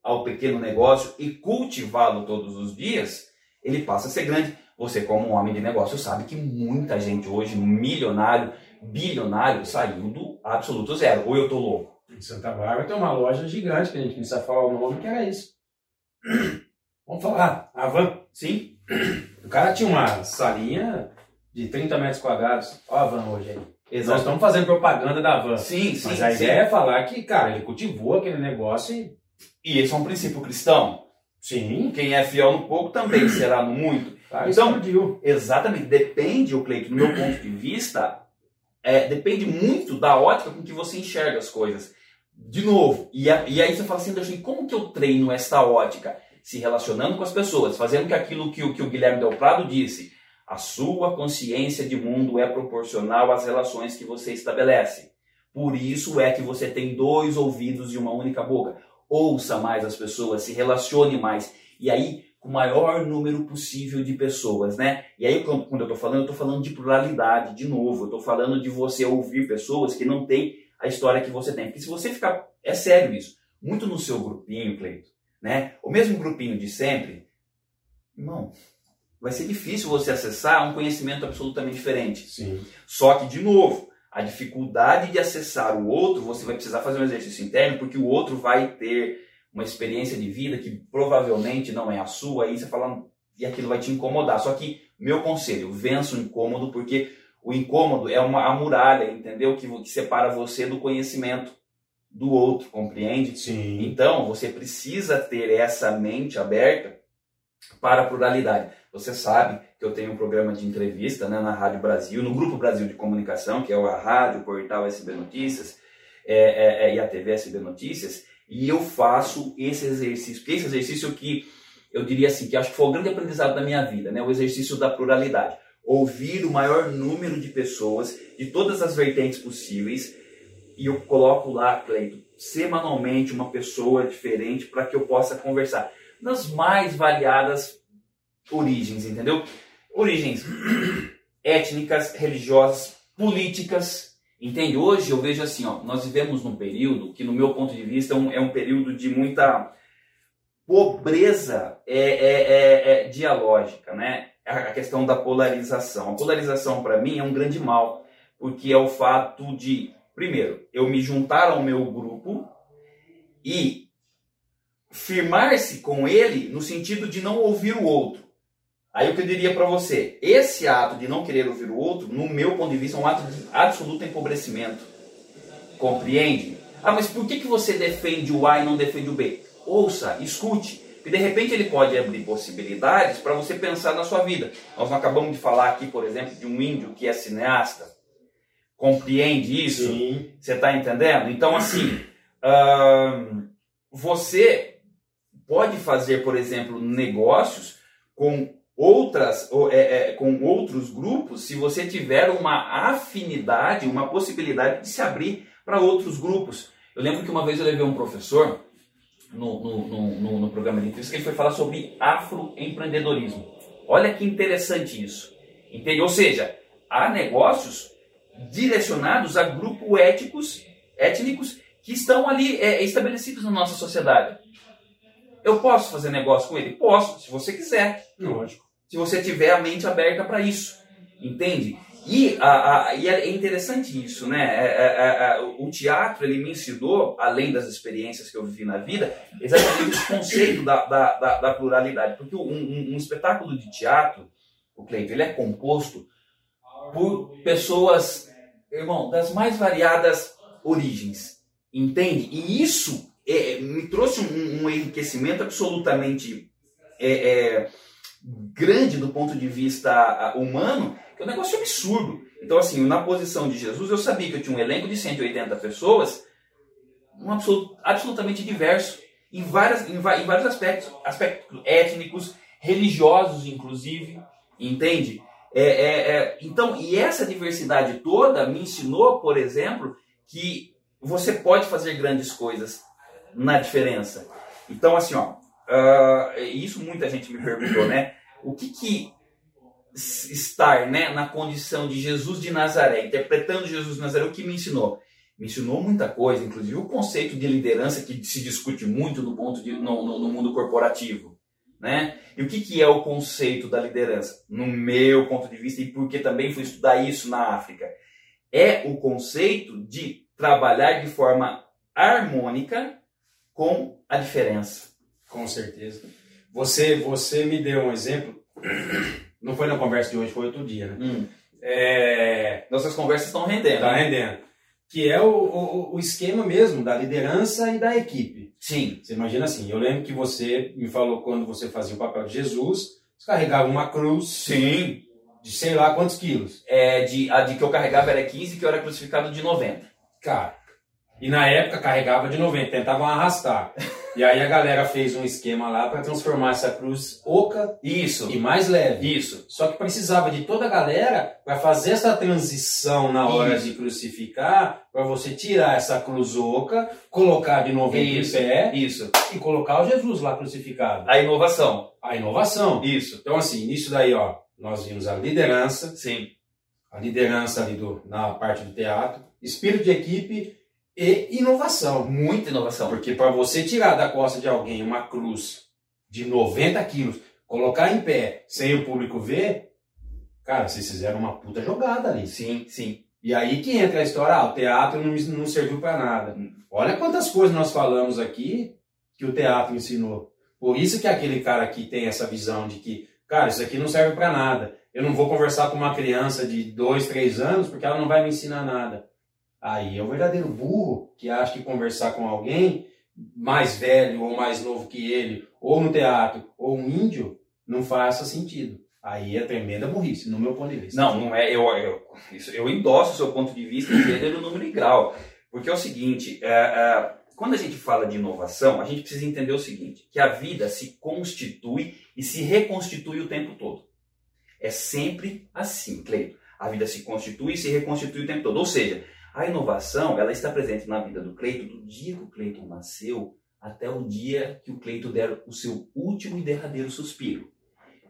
[0.01, 3.27] ao pequeno negócio e cultivá-lo todos os dias,
[3.65, 4.57] ele passa a ser grande.
[4.79, 10.41] Você, como um homem de negócio, sabe que muita gente hoje, milionário, bilionário, saiu do
[10.45, 11.29] absoluto zero.
[11.29, 12.01] Ou eu tô louco?
[12.09, 15.07] Em Santa Bárbara tem uma loja gigante, que a gente precisa falar o nome, que
[15.09, 15.51] era isso.
[17.07, 18.19] Vamos falar, a Van.
[18.33, 18.77] Sim.
[19.45, 21.11] O cara tinha uma salinha
[21.53, 22.81] de 30 metros quadrados.
[22.89, 23.59] Olha a van hoje aí.
[23.91, 24.11] Exato.
[24.13, 25.57] Nós estamos fazendo propaganda da van.
[25.59, 26.09] Sim, sim.
[26.09, 26.45] Mas a sim.
[26.45, 29.17] ideia é falar que, cara, ele cultivou aquele negócio e.
[29.65, 31.05] E esse é um princípio cristão.
[31.41, 34.17] Sim, Quem é fiel no pouco também será no muito.
[34.31, 35.21] cara, Então- explodiu.
[35.23, 35.85] Exatamente.
[35.87, 38.21] Depende, o Cleito, do meu ponto de vista,
[38.83, 41.93] é, depende muito da ótica com que você enxerga as coisas.
[42.35, 46.17] De novo, e, a- e aí você fala assim, como que eu treino esta ótica?
[46.43, 49.69] Se relacionando com as pessoas, fazendo que aquilo que, o- que o Guilherme Del Prado
[49.69, 50.13] disse,
[50.47, 55.13] a sua consciência de mundo é proporcional às relações que você estabelece.
[55.55, 58.77] Por isso é que você tem dois ouvidos e uma única boca.
[59.09, 61.55] Ouça mais as pessoas, se relacione mais.
[61.79, 65.05] E aí, com o maior número possível de pessoas, né?
[65.19, 68.03] E aí, quando eu estou falando, eu estou falando de pluralidade, de novo.
[68.03, 71.67] Eu estou falando de você ouvir pessoas que não têm a história que você tem.
[71.67, 72.49] Porque se você ficar...
[72.65, 73.37] É sério isso.
[73.61, 75.11] Muito no seu grupinho, Cleito,
[75.43, 75.75] né?
[75.83, 77.27] O mesmo grupinho de sempre,
[78.17, 78.53] irmão,
[79.21, 82.29] vai ser difícil você acessar um conhecimento absolutamente diferente.
[82.29, 82.65] Sim.
[82.87, 87.05] Só que, de novo, a dificuldade de acessar o outro, você vai precisar fazer um
[87.05, 91.99] exercício interno, porque o outro vai ter uma experiência de vida que provavelmente não é
[91.99, 93.05] a sua, aí você fala,
[93.39, 94.41] e aquilo vai te incomodar.
[94.41, 99.57] Só que, meu conselho, vença o incômodo, porque o incômodo é uma a muralha, entendeu?
[99.57, 101.53] Que, que separa você do conhecimento
[102.13, 103.39] do outro, compreende?
[103.39, 103.85] Sim.
[103.85, 107.01] Então, você precisa ter essa mente aberta
[107.81, 108.73] para a pluralidade.
[108.93, 112.59] Você sabe que eu tenho um programa de entrevista né, na Rádio Brasil, no Grupo
[112.59, 115.79] Brasil de Comunicação, que é a rádio, o portal SB Notícias
[116.27, 120.67] é, é, é, e a TV SB Notícias, e eu faço esse exercício, que esse
[120.67, 121.49] exercício que
[121.93, 124.31] eu diria assim, que acho que foi o grande aprendizado da minha vida, né, o
[124.31, 125.57] exercício da pluralidade.
[125.85, 130.15] Ouvir o maior número de pessoas, de todas as vertentes possíveis,
[130.77, 136.49] e eu coloco lá, Cleito, semanalmente uma pessoa diferente para que eu possa conversar nas
[136.51, 137.81] mais variadas
[138.51, 139.45] origens, entendeu?
[139.95, 140.45] Origens
[141.43, 144.77] étnicas, religiosas, políticas, entende?
[144.77, 148.15] Hoje eu vejo assim, ó, nós vivemos num período que, no meu ponto de vista,
[148.15, 149.73] é um, é um período de muita
[150.67, 154.31] pobreza é, é, é, é dialógica, né?
[154.45, 156.13] A questão da polarização.
[156.13, 158.05] A polarização, para mim, é um grande mal,
[158.39, 162.49] porque é o fato de, primeiro, eu me juntar ao meu grupo
[163.45, 163.89] e
[164.91, 168.23] firmar-se com ele no sentido de não ouvir o outro.
[168.93, 172.09] Aí o que eu diria para você, esse ato de não querer ouvir o outro,
[172.09, 174.85] no meu ponto de vista, é um ato de absoluto empobrecimento.
[175.79, 176.59] Compreende?
[176.83, 179.41] Ah, mas por que, que você defende o A e não defende o B?
[179.65, 184.53] Ouça, escute, que de repente ele pode abrir possibilidades para você pensar na sua vida.
[184.77, 187.92] Nós não acabamos de falar aqui, por exemplo, de um índio que é cineasta.
[188.83, 189.87] Compreende isso?
[189.93, 190.33] Sim.
[190.41, 191.31] Você está entendendo?
[191.31, 192.01] Então, assim,
[193.93, 194.79] você
[195.47, 197.79] pode fazer, por exemplo, negócios
[198.13, 199.77] com outras ou, é,
[200.09, 205.81] é, com outros grupos se você tiver uma afinidade, uma possibilidade de se abrir para
[205.81, 206.73] outros grupos.
[206.97, 208.65] Eu lembro que uma vez eu levei um professor
[209.33, 213.47] no, no, no, no, no programa de entrevista que ele foi falar sobre afroempreendedorismo.
[213.87, 215.33] Olha que interessante isso.
[215.71, 216.01] Entende?
[216.01, 216.59] Ou seja,
[216.91, 217.92] há negócios
[218.51, 224.39] direcionados a grupos éticos, étnicos que estão ali é, estabelecidos na nossa sociedade.
[225.45, 226.77] Eu posso fazer negócio com ele?
[226.77, 228.07] Posso, se você quiser.
[228.19, 228.65] Lógico.
[228.89, 230.79] Se você tiver a mente aberta para isso.
[231.21, 231.79] Entende?
[232.07, 234.43] E, a, a, e é interessante isso, né?
[234.43, 238.79] É, é, é, o teatro ele me ensinou, além das experiências que eu vivi na
[238.79, 242.17] vida, exatamente esse conceito da, da, da, da pluralidade.
[242.17, 244.29] Porque um, um, um, espetáculo de teatro,
[244.77, 246.07] o Cleiton, ele é composto
[246.93, 248.32] por pessoas,
[248.81, 251.39] irmão, das mais variadas origens.
[251.73, 252.29] Entende?
[252.31, 256.51] E isso é, me trouxe um, um enriquecimento absolutamente
[257.01, 257.69] é,
[258.55, 262.21] grande do ponto de vista humano é um negócio absurdo.
[262.43, 265.55] Então, assim, na posição de Jesus, eu sabia que eu tinha um elenco de 180
[265.57, 266.25] pessoas,
[267.21, 269.01] um absolut, absolutamente diverso,
[269.33, 274.21] em, várias, em, em vários aspectos, aspectos étnicos, religiosos, inclusive,
[274.59, 275.23] entende?
[275.55, 279.95] É, é, é, então, e essa diversidade toda me ensinou, por exemplo,
[280.27, 282.81] que você pode fazer grandes coisas
[283.35, 284.29] na diferença.
[284.69, 288.15] Então, assim, ó, uh, isso muita gente me perguntou, né?
[288.43, 289.13] O que que
[289.95, 294.55] estar né, na condição de Jesus de Nazaré, interpretando Jesus de Nazaré, o que me
[294.55, 295.01] ensinou?
[295.39, 299.63] Me ensinou muita coisa, inclusive o conceito de liderança que se discute muito no, ponto
[299.63, 301.39] de, no, no, no mundo corporativo.
[301.83, 302.19] Né?
[302.37, 304.45] E o que, que é o conceito da liderança?
[304.49, 307.93] No meu ponto de vista, e porque também fui estudar isso na África,
[308.53, 311.65] é o conceito de trabalhar de forma
[311.95, 312.99] harmônica
[313.53, 314.93] com a diferença.
[315.29, 316.03] Com certeza.
[316.53, 318.43] Você, você me deu um exemplo
[319.41, 320.97] não foi na conversa de hoje, foi outro dia, né?
[321.01, 321.27] Hum.
[321.61, 322.67] É...
[322.71, 323.75] Nossas conversas estão rendendo.
[323.75, 324.03] Está né?
[324.03, 324.39] rendendo.
[324.89, 328.42] Que é o, o, o, esquema mesmo da liderança e da equipe.
[328.63, 329.01] Sim.
[329.03, 332.35] Você imagina assim, eu lembro que você me falou quando você fazia o papel de
[332.35, 334.29] Jesus, você carregava uma cruz.
[334.29, 335.03] Sim.
[335.43, 336.63] De sei lá quantos quilos.
[336.69, 339.85] É, de, a de que eu carregava era 15 que eu era crucificado de 90.
[340.21, 340.57] Cara,
[341.21, 343.75] e na época carregava de 90, tentavam arrastar.
[344.15, 348.39] E aí a galera fez um esquema lá para transformar essa cruz oca isso e
[348.39, 349.17] mais leve.
[349.17, 349.47] Isso.
[349.49, 353.67] Só que precisava de toda a galera para fazer essa transição na hora isso.
[353.67, 359.11] de crucificar, para você tirar essa cruz oca, colocar de novo em pé, isso.
[359.35, 361.09] e colocar o Jesus lá crucificado.
[361.09, 361.93] A inovação.
[362.03, 362.85] A inovação.
[362.85, 363.19] Isso.
[363.21, 365.97] Então assim, nisso daí, ó, nós vimos a liderança.
[365.97, 366.29] Sim.
[366.91, 370.62] A liderança ali do, na parte do teatro, espírito de equipe
[370.97, 372.05] e inovação.
[372.05, 372.89] Muita inovação.
[372.89, 375.63] Porque para você tirar da costa de alguém uma cruz
[376.11, 379.71] de 90 quilos, colocar em pé sem o público ver,
[380.45, 382.27] cara, vocês fizeram uma puta jogada ali.
[382.27, 383.05] Sim, sim.
[383.23, 386.37] E aí que entra a história, ah, o teatro não, não serviu para nada.
[386.71, 388.75] Olha quantas coisas nós falamos aqui
[389.17, 390.33] que o teatro ensinou.
[390.59, 393.89] Por isso que aquele cara aqui tem essa visão de que, cara, isso aqui não
[393.89, 394.77] serve para nada.
[394.93, 398.23] Eu não vou conversar com uma criança de 2, 3 anos porque ela não vai
[398.23, 399.09] me ensinar nada.
[399.63, 402.89] Aí é o verdadeiro burro que acha que conversar com alguém
[403.37, 408.25] mais velho ou mais novo que ele, ou no teatro, ou um índio, não faça
[408.25, 408.81] sentido.
[409.01, 411.01] Aí é tremenda burrice, no meu ponto de vista.
[411.01, 411.55] Não, não é.
[411.55, 415.17] Eu, eu, isso, eu endosso o seu ponto de vista em gênero, número e grau.
[415.51, 419.25] Porque é o seguinte: é, é, quando a gente fala de inovação, a gente precisa
[419.25, 423.85] entender o seguinte: que a vida se constitui e se reconstitui o tempo todo.
[424.61, 426.39] É sempre assim, Cleito.
[426.59, 428.57] A vida se constitui e se reconstitui o tempo todo.
[428.57, 432.27] Ou seja, a inovação, ela está presente na vida do Cleiton do dia que o
[432.27, 437.51] Cleiton nasceu até o dia que o Cleiton der o seu último e derradeiro suspiro.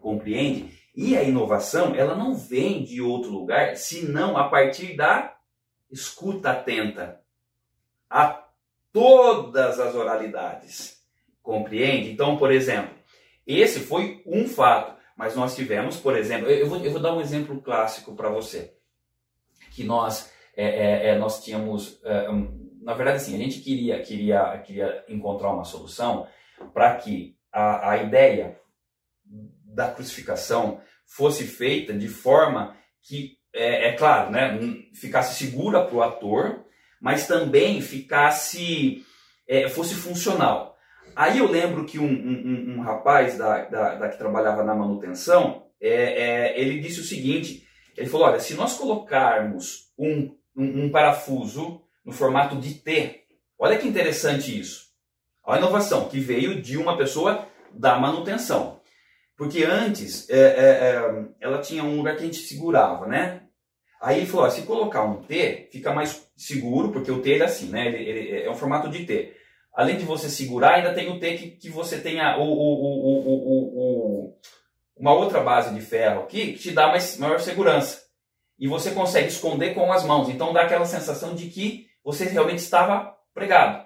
[0.00, 0.76] Compreende?
[0.96, 5.36] E a inovação, ela não vem de outro lugar, senão a partir da
[5.90, 7.20] escuta atenta
[8.10, 8.46] a
[8.92, 11.00] todas as oralidades.
[11.42, 12.10] Compreende?
[12.10, 12.94] Então, por exemplo,
[13.46, 17.20] esse foi um fato, mas nós tivemos, por exemplo, eu vou, eu vou dar um
[17.20, 18.74] exemplo clássico para você,
[19.70, 22.28] que nós é, é, é, nós tínhamos, é,
[22.82, 26.26] na verdade, assim, a gente queria, queria, queria encontrar uma solução
[26.74, 28.58] para que a, a ideia
[29.64, 34.58] da crucificação fosse feita de forma que, é, é claro, né,
[34.94, 36.64] ficasse segura para o ator,
[37.00, 39.04] mas também ficasse,
[39.48, 40.76] é, fosse funcional.
[41.16, 45.66] Aí eu lembro que um, um, um rapaz da, da, da, que trabalhava na manutenção,
[45.80, 51.82] é, ele disse o seguinte, ele falou, olha, se nós colocarmos um um, um parafuso
[52.04, 53.24] no formato de T.
[53.58, 54.86] Olha que interessante isso.
[55.46, 58.80] A inovação que veio de uma pessoa da manutenção.
[59.36, 63.42] Porque antes é, é, é, ela tinha um lugar que a gente segurava, né?
[64.00, 67.44] Aí ele falou: ó, se colocar um T, fica mais seguro, porque o T é
[67.44, 67.86] assim, né?
[67.86, 69.34] Ele, ele, é um formato de T.
[69.74, 72.98] Além de você segurar, ainda tem o T que, que você tenha o, o,
[74.28, 74.38] o,
[74.96, 78.01] uma outra base de ferro aqui que te dá mais, maior segurança
[78.62, 80.28] e você consegue esconder com as mãos.
[80.28, 83.84] Então dá aquela sensação de que você realmente estava pregado.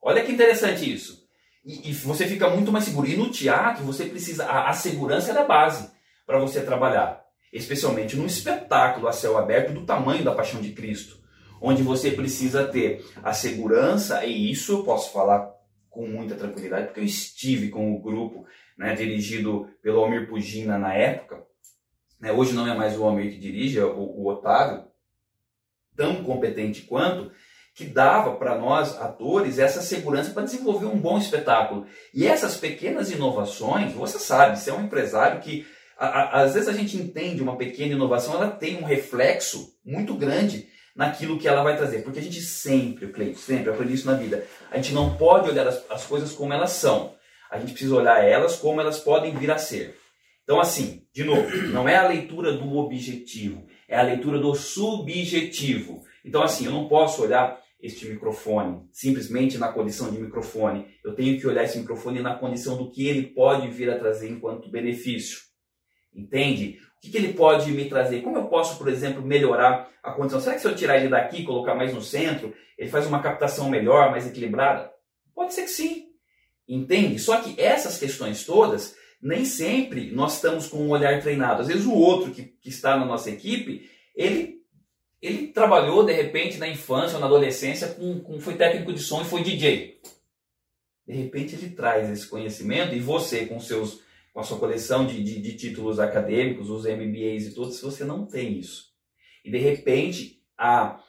[0.00, 1.26] Olha que interessante isso.
[1.64, 3.08] E, e você fica muito mais seguro.
[3.08, 4.44] E no teatro você precisa.
[4.46, 5.90] A, a segurança é da base
[6.24, 7.20] para você trabalhar.
[7.52, 11.18] especialmente num espetáculo a céu aberto do tamanho da Paixão de Cristo,
[11.60, 15.50] onde você precisa ter a segurança, e isso eu posso falar
[15.90, 18.46] com muita tranquilidade, porque eu estive com o grupo
[18.78, 21.44] né, dirigido pelo Almir Pugina na época,
[22.20, 24.84] né, hoje não é mais o Almir que dirige, é o, o Otávio,
[25.96, 27.30] tão competente quanto,
[27.74, 31.86] que dava para nós, atores, essa segurança para desenvolver um bom espetáculo.
[32.14, 35.66] E essas pequenas inovações, você sabe, você é um empresário que
[35.98, 41.38] às vezes a gente entende uma pequena inovação, ela tem um reflexo muito grande naquilo
[41.38, 42.02] que ela vai trazer.
[42.02, 44.44] Porque a gente sempre, Cleito, sempre aprendi isso na vida.
[44.70, 47.14] A gente não pode olhar as, as coisas como elas são.
[47.50, 49.98] A gente precisa olhar elas como elas podem vir a ser.
[50.46, 56.04] Então, assim, de novo, não é a leitura do objetivo, é a leitura do subjetivo.
[56.24, 60.86] Então, assim, eu não posso olhar este microfone simplesmente na condição de microfone.
[61.04, 64.30] Eu tenho que olhar esse microfone na condição do que ele pode vir a trazer
[64.30, 65.40] enquanto benefício.
[66.14, 66.78] Entende?
[66.96, 68.22] O que, ele pode me trazer?
[68.22, 70.40] Como eu posso, por exemplo, melhorar a condição?
[70.40, 73.20] Será que se eu tirar ele daqui e colocar mais no centro, ele faz uma
[73.20, 74.92] captação melhor, mais equilibrada?
[75.34, 76.06] Pode ser que sim.
[76.68, 77.18] Entende?
[77.18, 81.62] Só que essas questões todas, nem sempre nós estamos com um olhar treinado.
[81.62, 84.62] Às vezes o outro que, que está na nossa equipe, ele,
[85.20, 89.22] ele trabalhou de repente na infância ou na adolescência, com, com, foi técnico de som
[89.22, 90.00] e foi DJ.
[91.06, 95.24] De repente ele traz esse conhecimento e você com seus com a sua coleção de,
[95.24, 98.92] de, de títulos acadêmicos, os MBAs e todos, você não tem isso.
[99.42, 101.00] E de repente a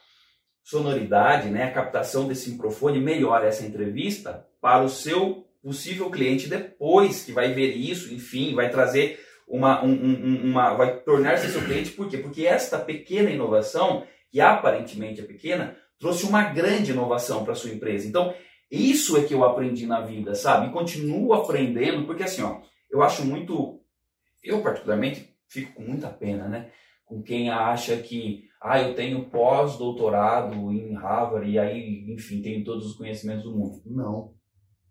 [0.62, 7.24] sonoridade, né, a captação desse microfone melhora essa entrevista para o seu possível cliente depois
[7.24, 11.90] que vai ver isso, enfim, vai trazer uma, um, um, uma vai tornar-se seu cliente,
[11.90, 12.16] por quê?
[12.16, 18.08] Porque esta pequena inovação, que aparentemente é pequena, trouxe uma grande inovação para sua empresa.
[18.08, 18.32] Então,
[18.70, 20.68] isso é que eu aprendi na vida, sabe?
[20.68, 23.82] E continuo aprendendo, porque assim, ó, eu acho muito.
[24.42, 26.70] Eu, particularmente, fico com muita pena, né?
[27.04, 32.86] Com quem acha que, ah, eu tenho pós-doutorado em Harvard e aí, enfim, tenho todos
[32.86, 33.82] os conhecimentos do mundo.
[33.84, 34.37] Não.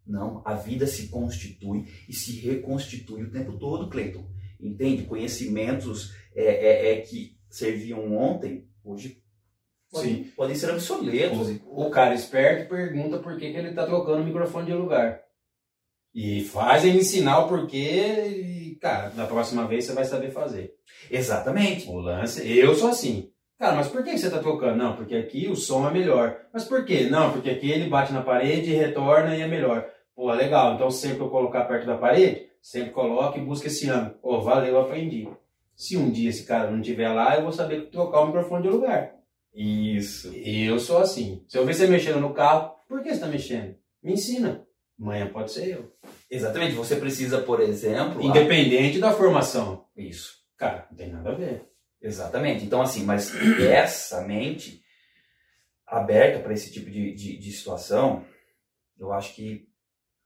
[0.07, 0.41] Não.
[0.45, 4.25] A vida se constitui e se reconstitui o tempo todo, Cleiton.
[4.59, 5.03] Entende?
[5.03, 9.21] Conhecimentos é, é, é que serviam ontem, hoje
[9.91, 11.49] podem, podem ser obsoletos.
[11.65, 15.21] O, o, cara esperto pergunta por que, que ele está trocando o microfone de lugar.
[16.13, 20.73] E faz ele ensinar o porquê e, cara, da próxima vez você vai saber fazer.
[21.11, 21.87] Exatamente.
[21.87, 23.31] O lance, eu sou assim.
[23.59, 24.77] Cara, mas por que você está trocando?
[24.77, 26.39] Não, porque aqui o som é melhor.
[26.53, 27.07] Mas por quê?
[27.09, 29.87] Não, porque aqui ele bate na parede, retorna e é melhor.
[30.17, 30.73] Pô, legal.
[30.73, 34.15] Então sempre que eu colocar perto da parede, sempre coloque e busca esse ângulo.
[34.19, 35.29] Pô, valeu, aprendi.
[35.75, 38.69] Se um dia esse cara não estiver lá, eu vou saber trocar o microfone de
[38.69, 39.13] lugar.
[39.53, 40.33] Isso.
[40.33, 41.45] Eu sou assim.
[41.47, 43.75] Se eu ver você mexendo no carro, por que você está mexendo?
[44.01, 44.65] Me ensina.
[44.99, 45.93] Amanhã pode ser eu.
[46.31, 46.73] Exatamente.
[46.73, 48.19] Você precisa, por exemplo.
[48.19, 49.85] Independente da formação.
[49.95, 50.37] Isso.
[50.57, 51.69] Cara, não tem nada a ver.
[52.01, 52.65] Exatamente.
[52.65, 54.81] Então, assim, mas essa mente
[55.85, 58.25] aberta para esse tipo de, de, de, situação,
[58.97, 59.66] eu acho que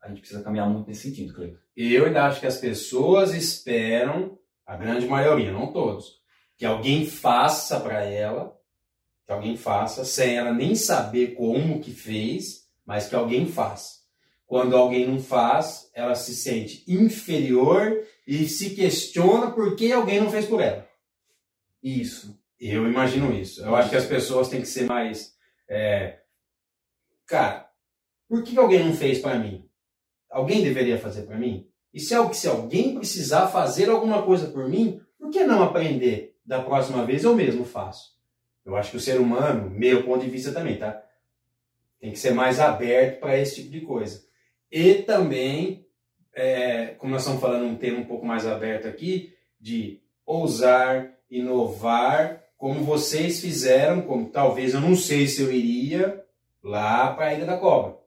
[0.02, 1.58] a gente precisa caminhar muito nesse sentido, Cleiton.
[1.76, 6.20] Eu ainda acho que as pessoas esperam, a grande maioria, não todos,
[6.58, 8.58] que alguém faça para ela,
[9.26, 14.02] que alguém faça, sem ela nem saber como que fez, mas que alguém faça.
[14.46, 20.30] Quando alguém não faz, ela se sente inferior e se questiona por que alguém não
[20.30, 20.88] fez por ela.
[21.82, 22.38] Isso.
[22.60, 23.64] Eu imagino isso.
[23.64, 25.34] Eu acho que as pessoas têm que ser mais.
[25.70, 26.20] É...
[27.26, 27.70] Cara,
[28.28, 29.68] por que alguém não fez para mim?
[30.32, 31.68] Alguém deveria fazer para mim?
[31.94, 36.38] E se, se alguém precisar fazer alguma coisa por mim, por que não aprender?
[36.46, 38.12] Da próxima vez eu mesmo faço.
[38.66, 41.04] Eu acho que o ser humano, meu ponto de vista também, tá?
[42.00, 44.24] Tem que ser mais aberto para esse tipo de coisa.
[44.72, 45.86] E também,
[46.34, 52.44] é, como nós estamos falando um tema um pouco mais aberto aqui, de ousar, inovar,
[52.58, 56.24] como vocês fizeram, como talvez eu não sei se eu iria
[56.64, 58.01] lá para a Ilha da Cobra.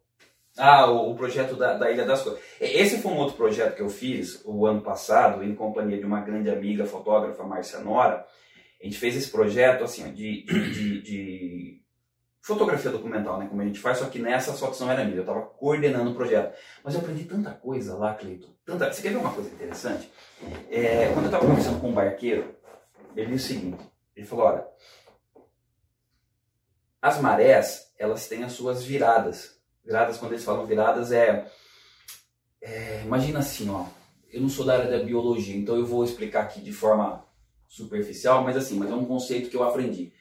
[0.57, 2.43] Ah, o, o projeto da, da, Ilha das Cobras.
[2.61, 6.21] Esse foi um outro projeto que eu fiz o ano passado, em companhia de uma
[6.21, 8.25] grande amiga, fotógrafa, Márcia Nora.
[8.81, 11.83] A gente fez esse projeto assim, de, de, de,
[12.41, 13.47] fotografia documental, né?
[13.49, 15.17] Como a gente faz, só que nessa que não era minha.
[15.17, 16.57] Eu estava coordenando o projeto.
[16.85, 18.55] Mas eu aprendi tanta coisa lá, Cleiton.
[18.65, 18.93] Tanta...
[18.93, 20.09] Você quer ver uma coisa interessante?
[20.71, 22.55] É, quando eu estava conversando com um barqueiro,
[23.17, 24.67] ele disse o seguinte: ele falou, olha,
[27.01, 29.54] as marés, elas têm as suas viradas.
[29.85, 31.47] Viradas, quando eles falam viradas, é,
[32.63, 33.87] é imagina assim, ó.
[34.33, 37.25] Eu não sou da área da biologia, então eu vou explicar aqui de forma
[37.69, 40.13] superficial, mas assim, mas é um conceito que eu aprendi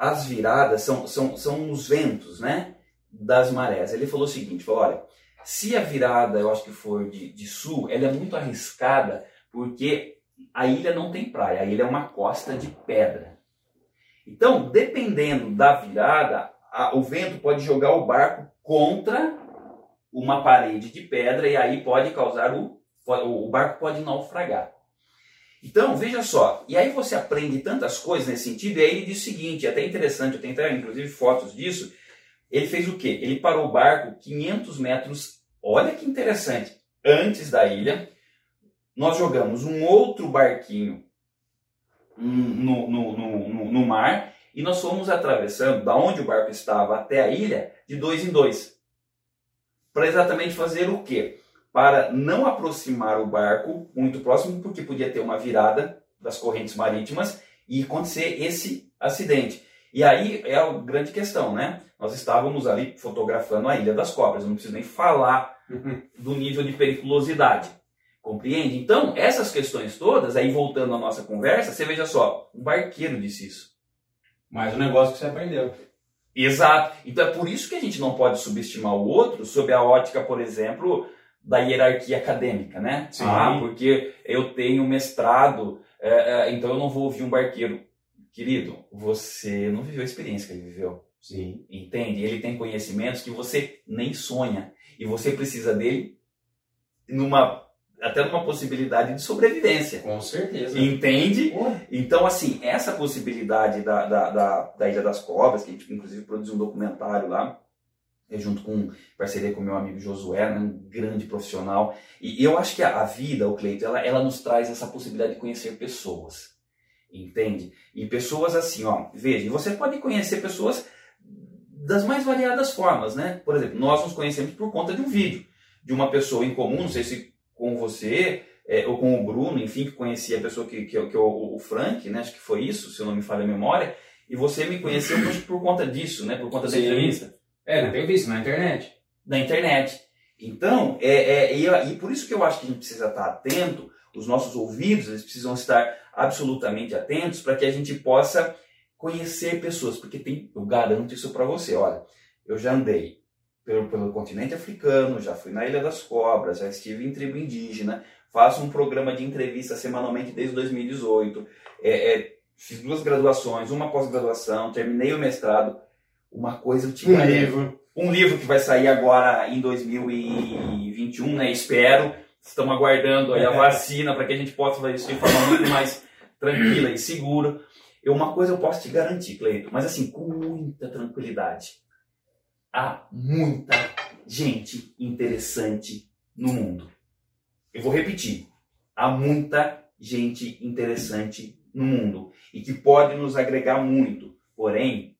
[0.00, 2.74] as viradas são, são, são os ventos, né?
[3.12, 3.92] Das marés.
[3.92, 5.02] Ele falou o seguinte: falou, olha,
[5.44, 10.16] se a virada, eu acho que for de, de sul, ela é muito arriscada, porque
[10.54, 13.38] a ilha não tem praia, a ilha é uma costa de pedra.
[14.26, 19.36] Então, dependendo da virada, a, o vento pode jogar o barco contra
[20.12, 24.72] uma parede de pedra e aí pode causar o, o barco pode naufragar.
[25.62, 29.18] Então, veja só, e aí você aprende tantas coisas nesse sentido, e aí ele diz
[29.18, 31.92] o seguinte, é até interessante, eu tenho até inclusive fotos disso,
[32.50, 33.18] ele fez o quê?
[33.20, 38.08] Ele parou o barco 500 metros, olha que interessante, antes da ilha,
[38.96, 41.04] nós jogamos um outro barquinho
[42.16, 47.22] no, no, no, no, mar e nós fomos atravessando da onde o barco estava até
[47.22, 48.76] a ilha de dois em dois.
[49.92, 51.40] Para exatamente fazer o quê?
[51.72, 57.42] Para não aproximar o barco muito próximo, porque podia ter uma virada das correntes marítimas
[57.68, 59.64] e acontecer esse acidente.
[59.92, 61.80] E aí é a grande questão, né?
[61.98, 66.02] Nós estávamos ali fotografando a Ilha das Cobras, não preciso nem falar uhum.
[66.18, 67.68] do nível de periculosidade.
[68.22, 68.78] Compreende?
[68.78, 73.46] Então, essas questões todas, aí voltando à nossa conversa, você veja só, um barqueiro disse
[73.46, 73.70] isso.
[74.50, 75.72] Mais um negócio que você aprendeu.
[76.34, 76.96] Exato.
[77.04, 80.22] Então é por isso que a gente não pode subestimar o outro sob a ótica,
[80.22, 81.08] por exemplo,
[81.42, 83.08] da hierarquia acadêmica, né?
[83.10, 83.24] Sim.
[83.26, 87.80] Ah, porque eu tenho mestrado, é, é, então eu não vou ouvir um barqueiro.
[88.32, 91.04] Querido, você não viveu a experiência que ele viveu.
[91.20, 91.66] Sim.
[91.68, 92.22] Entende?
[92.22, 94.72] Ele tem conhecimentos que você nem sonha.
[94.98, 96.18] E você precisa dele
[97.08, 97.66] numa
[98.00, 100.00] até numa possibilidade de sobrevivência.
[100.00, 100.78] Com certeza.
[100.78, 101.52] Entende?
[101.90, 106.22] Então, assim, essa possibilidade da, da, da, da, Ilha das Cobras, que a gente inclusive
[106.22, 107.60] produziu um documentário lá,
[108.30, 111.96] é, junto com parceria com meu amigo Josué, né, um grande profissional.
[112.20, 115.34] E eu acho que a, a vida, o Cleito, ela, ela nos traz essa possibilidade
[115.34, 116.50] de conhecer pessoas.
[117.12, 117.72] Entende?
[117.92, 120.86] E pessoas assim, ó, veja, você pode conhecer pessoas
[121.84, 123.40] das mais variadas formas, né?
[123.44, 125.44] Por exemplo, nós nos conhecemos por conta de um vídeo
[125.82, 129.58] de uma pessoa em comum, não sei se com você é, ou com o Bruno,
[129.58, 132.20] enfim, que conhecia a pessoa que, que, que o, o Frank, né?
[132.20, 133.94] Acho que foi isso, se eu não me falha a memória.
[134.28, 136.36] E você me conheceu por, conta disso, né?
[136.36, 136.84] Por conta da Sim.
[136.84, 137.34] entrevista.
[137.66, 138.92] É, tenho visto, na internet.
[139.26, 140.00] Na internet.
[140.38, 143.26] Então, é, é, e, e por isso que eu acho que a gente precisa estar
[143.26, 148.56] atento, os nossos ouvidos, eles precisam estar absolutamente atentos para que a gente possa
[148.96, 151.74] conhecer pessoas, porque tem, eu garanto isso para você.
[151.74, 152.02] Olha,
[152.46, 153.19] eu já andei
[153.70, 158.02] pelo, pelo continente africano, já fui na Ilha das Cobras, já estive em tribo indígena,
[158.32, 161.46] faço um programa de entrevista semanalmente desde 2018,
[161.80, 165.78] é, é, fiz duas graduações, uma pós-graduação, terminei o mestrado.
[166.32, 167.80] Uma coisa eu te Um livro.
[167.94, 171.50] Um livro que vai sair agora em 2021, né?
[171.50, 172.14] Espero.
[172.42, 175.68] Estamos aguardando aí a vacina para que a gente possa fazer isso de forma muito
[175.68, 176.04] mais
[176.40, 177.60] tranquila e segura.
[178.02, 181.80] Eu, uma coisa eu posso te garantir, Cleito, mas assim, com muita tranquilidade.
[182.72, 183.74] Há muita
[184.26, 186.90] gente interessante no mundo.
[187.74, 188.46] Eu vou repetir.
[188.94, 194.36] Há muita gente interessante no mundo e que pode nos agregar muito.
[194.54, 195.16] Porém,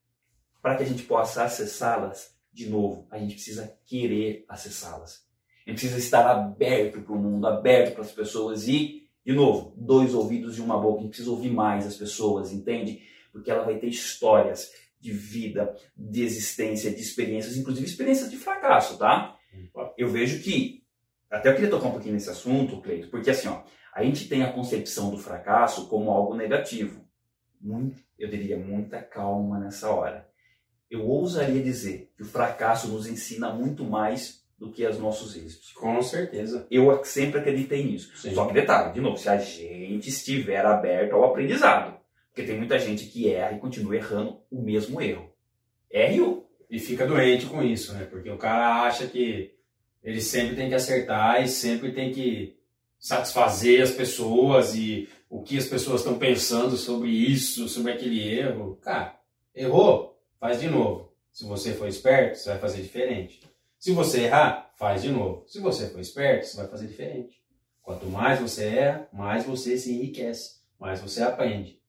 [0.63, 5.27] para que a gente possa acessá-las, de novo, a gente precisa querer acessá-las.
[5.67, 9.75] A gente precisa estar aberto para o mundo, aberto para as pessoas e de novo,
[9.77, 11.01] dois ouvidos e uma boca.
[11.01, 13.03] A gente precisa ouvir mais as pessoas, entende?
[13.33, 18.99] Porque ela vai ter histórias de vida, de existência, de experiências, inclusive experiências de fracasso,
[18.99, 19.37] tá?
[19.97, 20.85] Eu vejo que,
[21.31, 23.63] até eu queria tocar um pouquinho nesse assunto, Cleito, porque assim, ó,
[23.95, 27.05] a gente tem a concepção do fracasso como algo negativo.
[27.61, 30.29] Muito, eu diria, muita calma nessa hora.
[30.91, 35.73] Eu ousaria dizer que o fracasso nos ensina muito mais do que os nossos êxitos.
[35.73, 36.67] Com certeza.
[36.71, 38.15] Eu sempre acreditei nisso.
[38.17, 38.35] Sim.
[38.35, 41.99] Só que detalhe, de novo, se a gente estiver aberto ao aprendizado.
[42.29, 45.31] Porque tem muita gente que erra e continua errando o mesmo erro.
[45.91, 48.05] Erre E fica doente com isso, né?
[48.05, 49.55] Porque o cara acha que
[50.03, 52.57] ele sempre tem que acertar e sempre tem que
[52.99, 58.77] satisfazer as pessoas e o que as pessoas estão pensando sobre isso, sobre aquele erro.
[58.83, 59.19] Cara,
[59.55, 60.21] errou?
[60.39, 61.13] Faz de novo.
[61.33, 63.41] Se você for esperto, você vai fazer diferente.
[63.79, 65.45] Se você errar, faz de novo.
[65.47, 67.41] Se você for esperto, você vai fazer diferente.
[67.83, 71.81] Quanto mais você erra, mais você se enriquece, mais você aprende.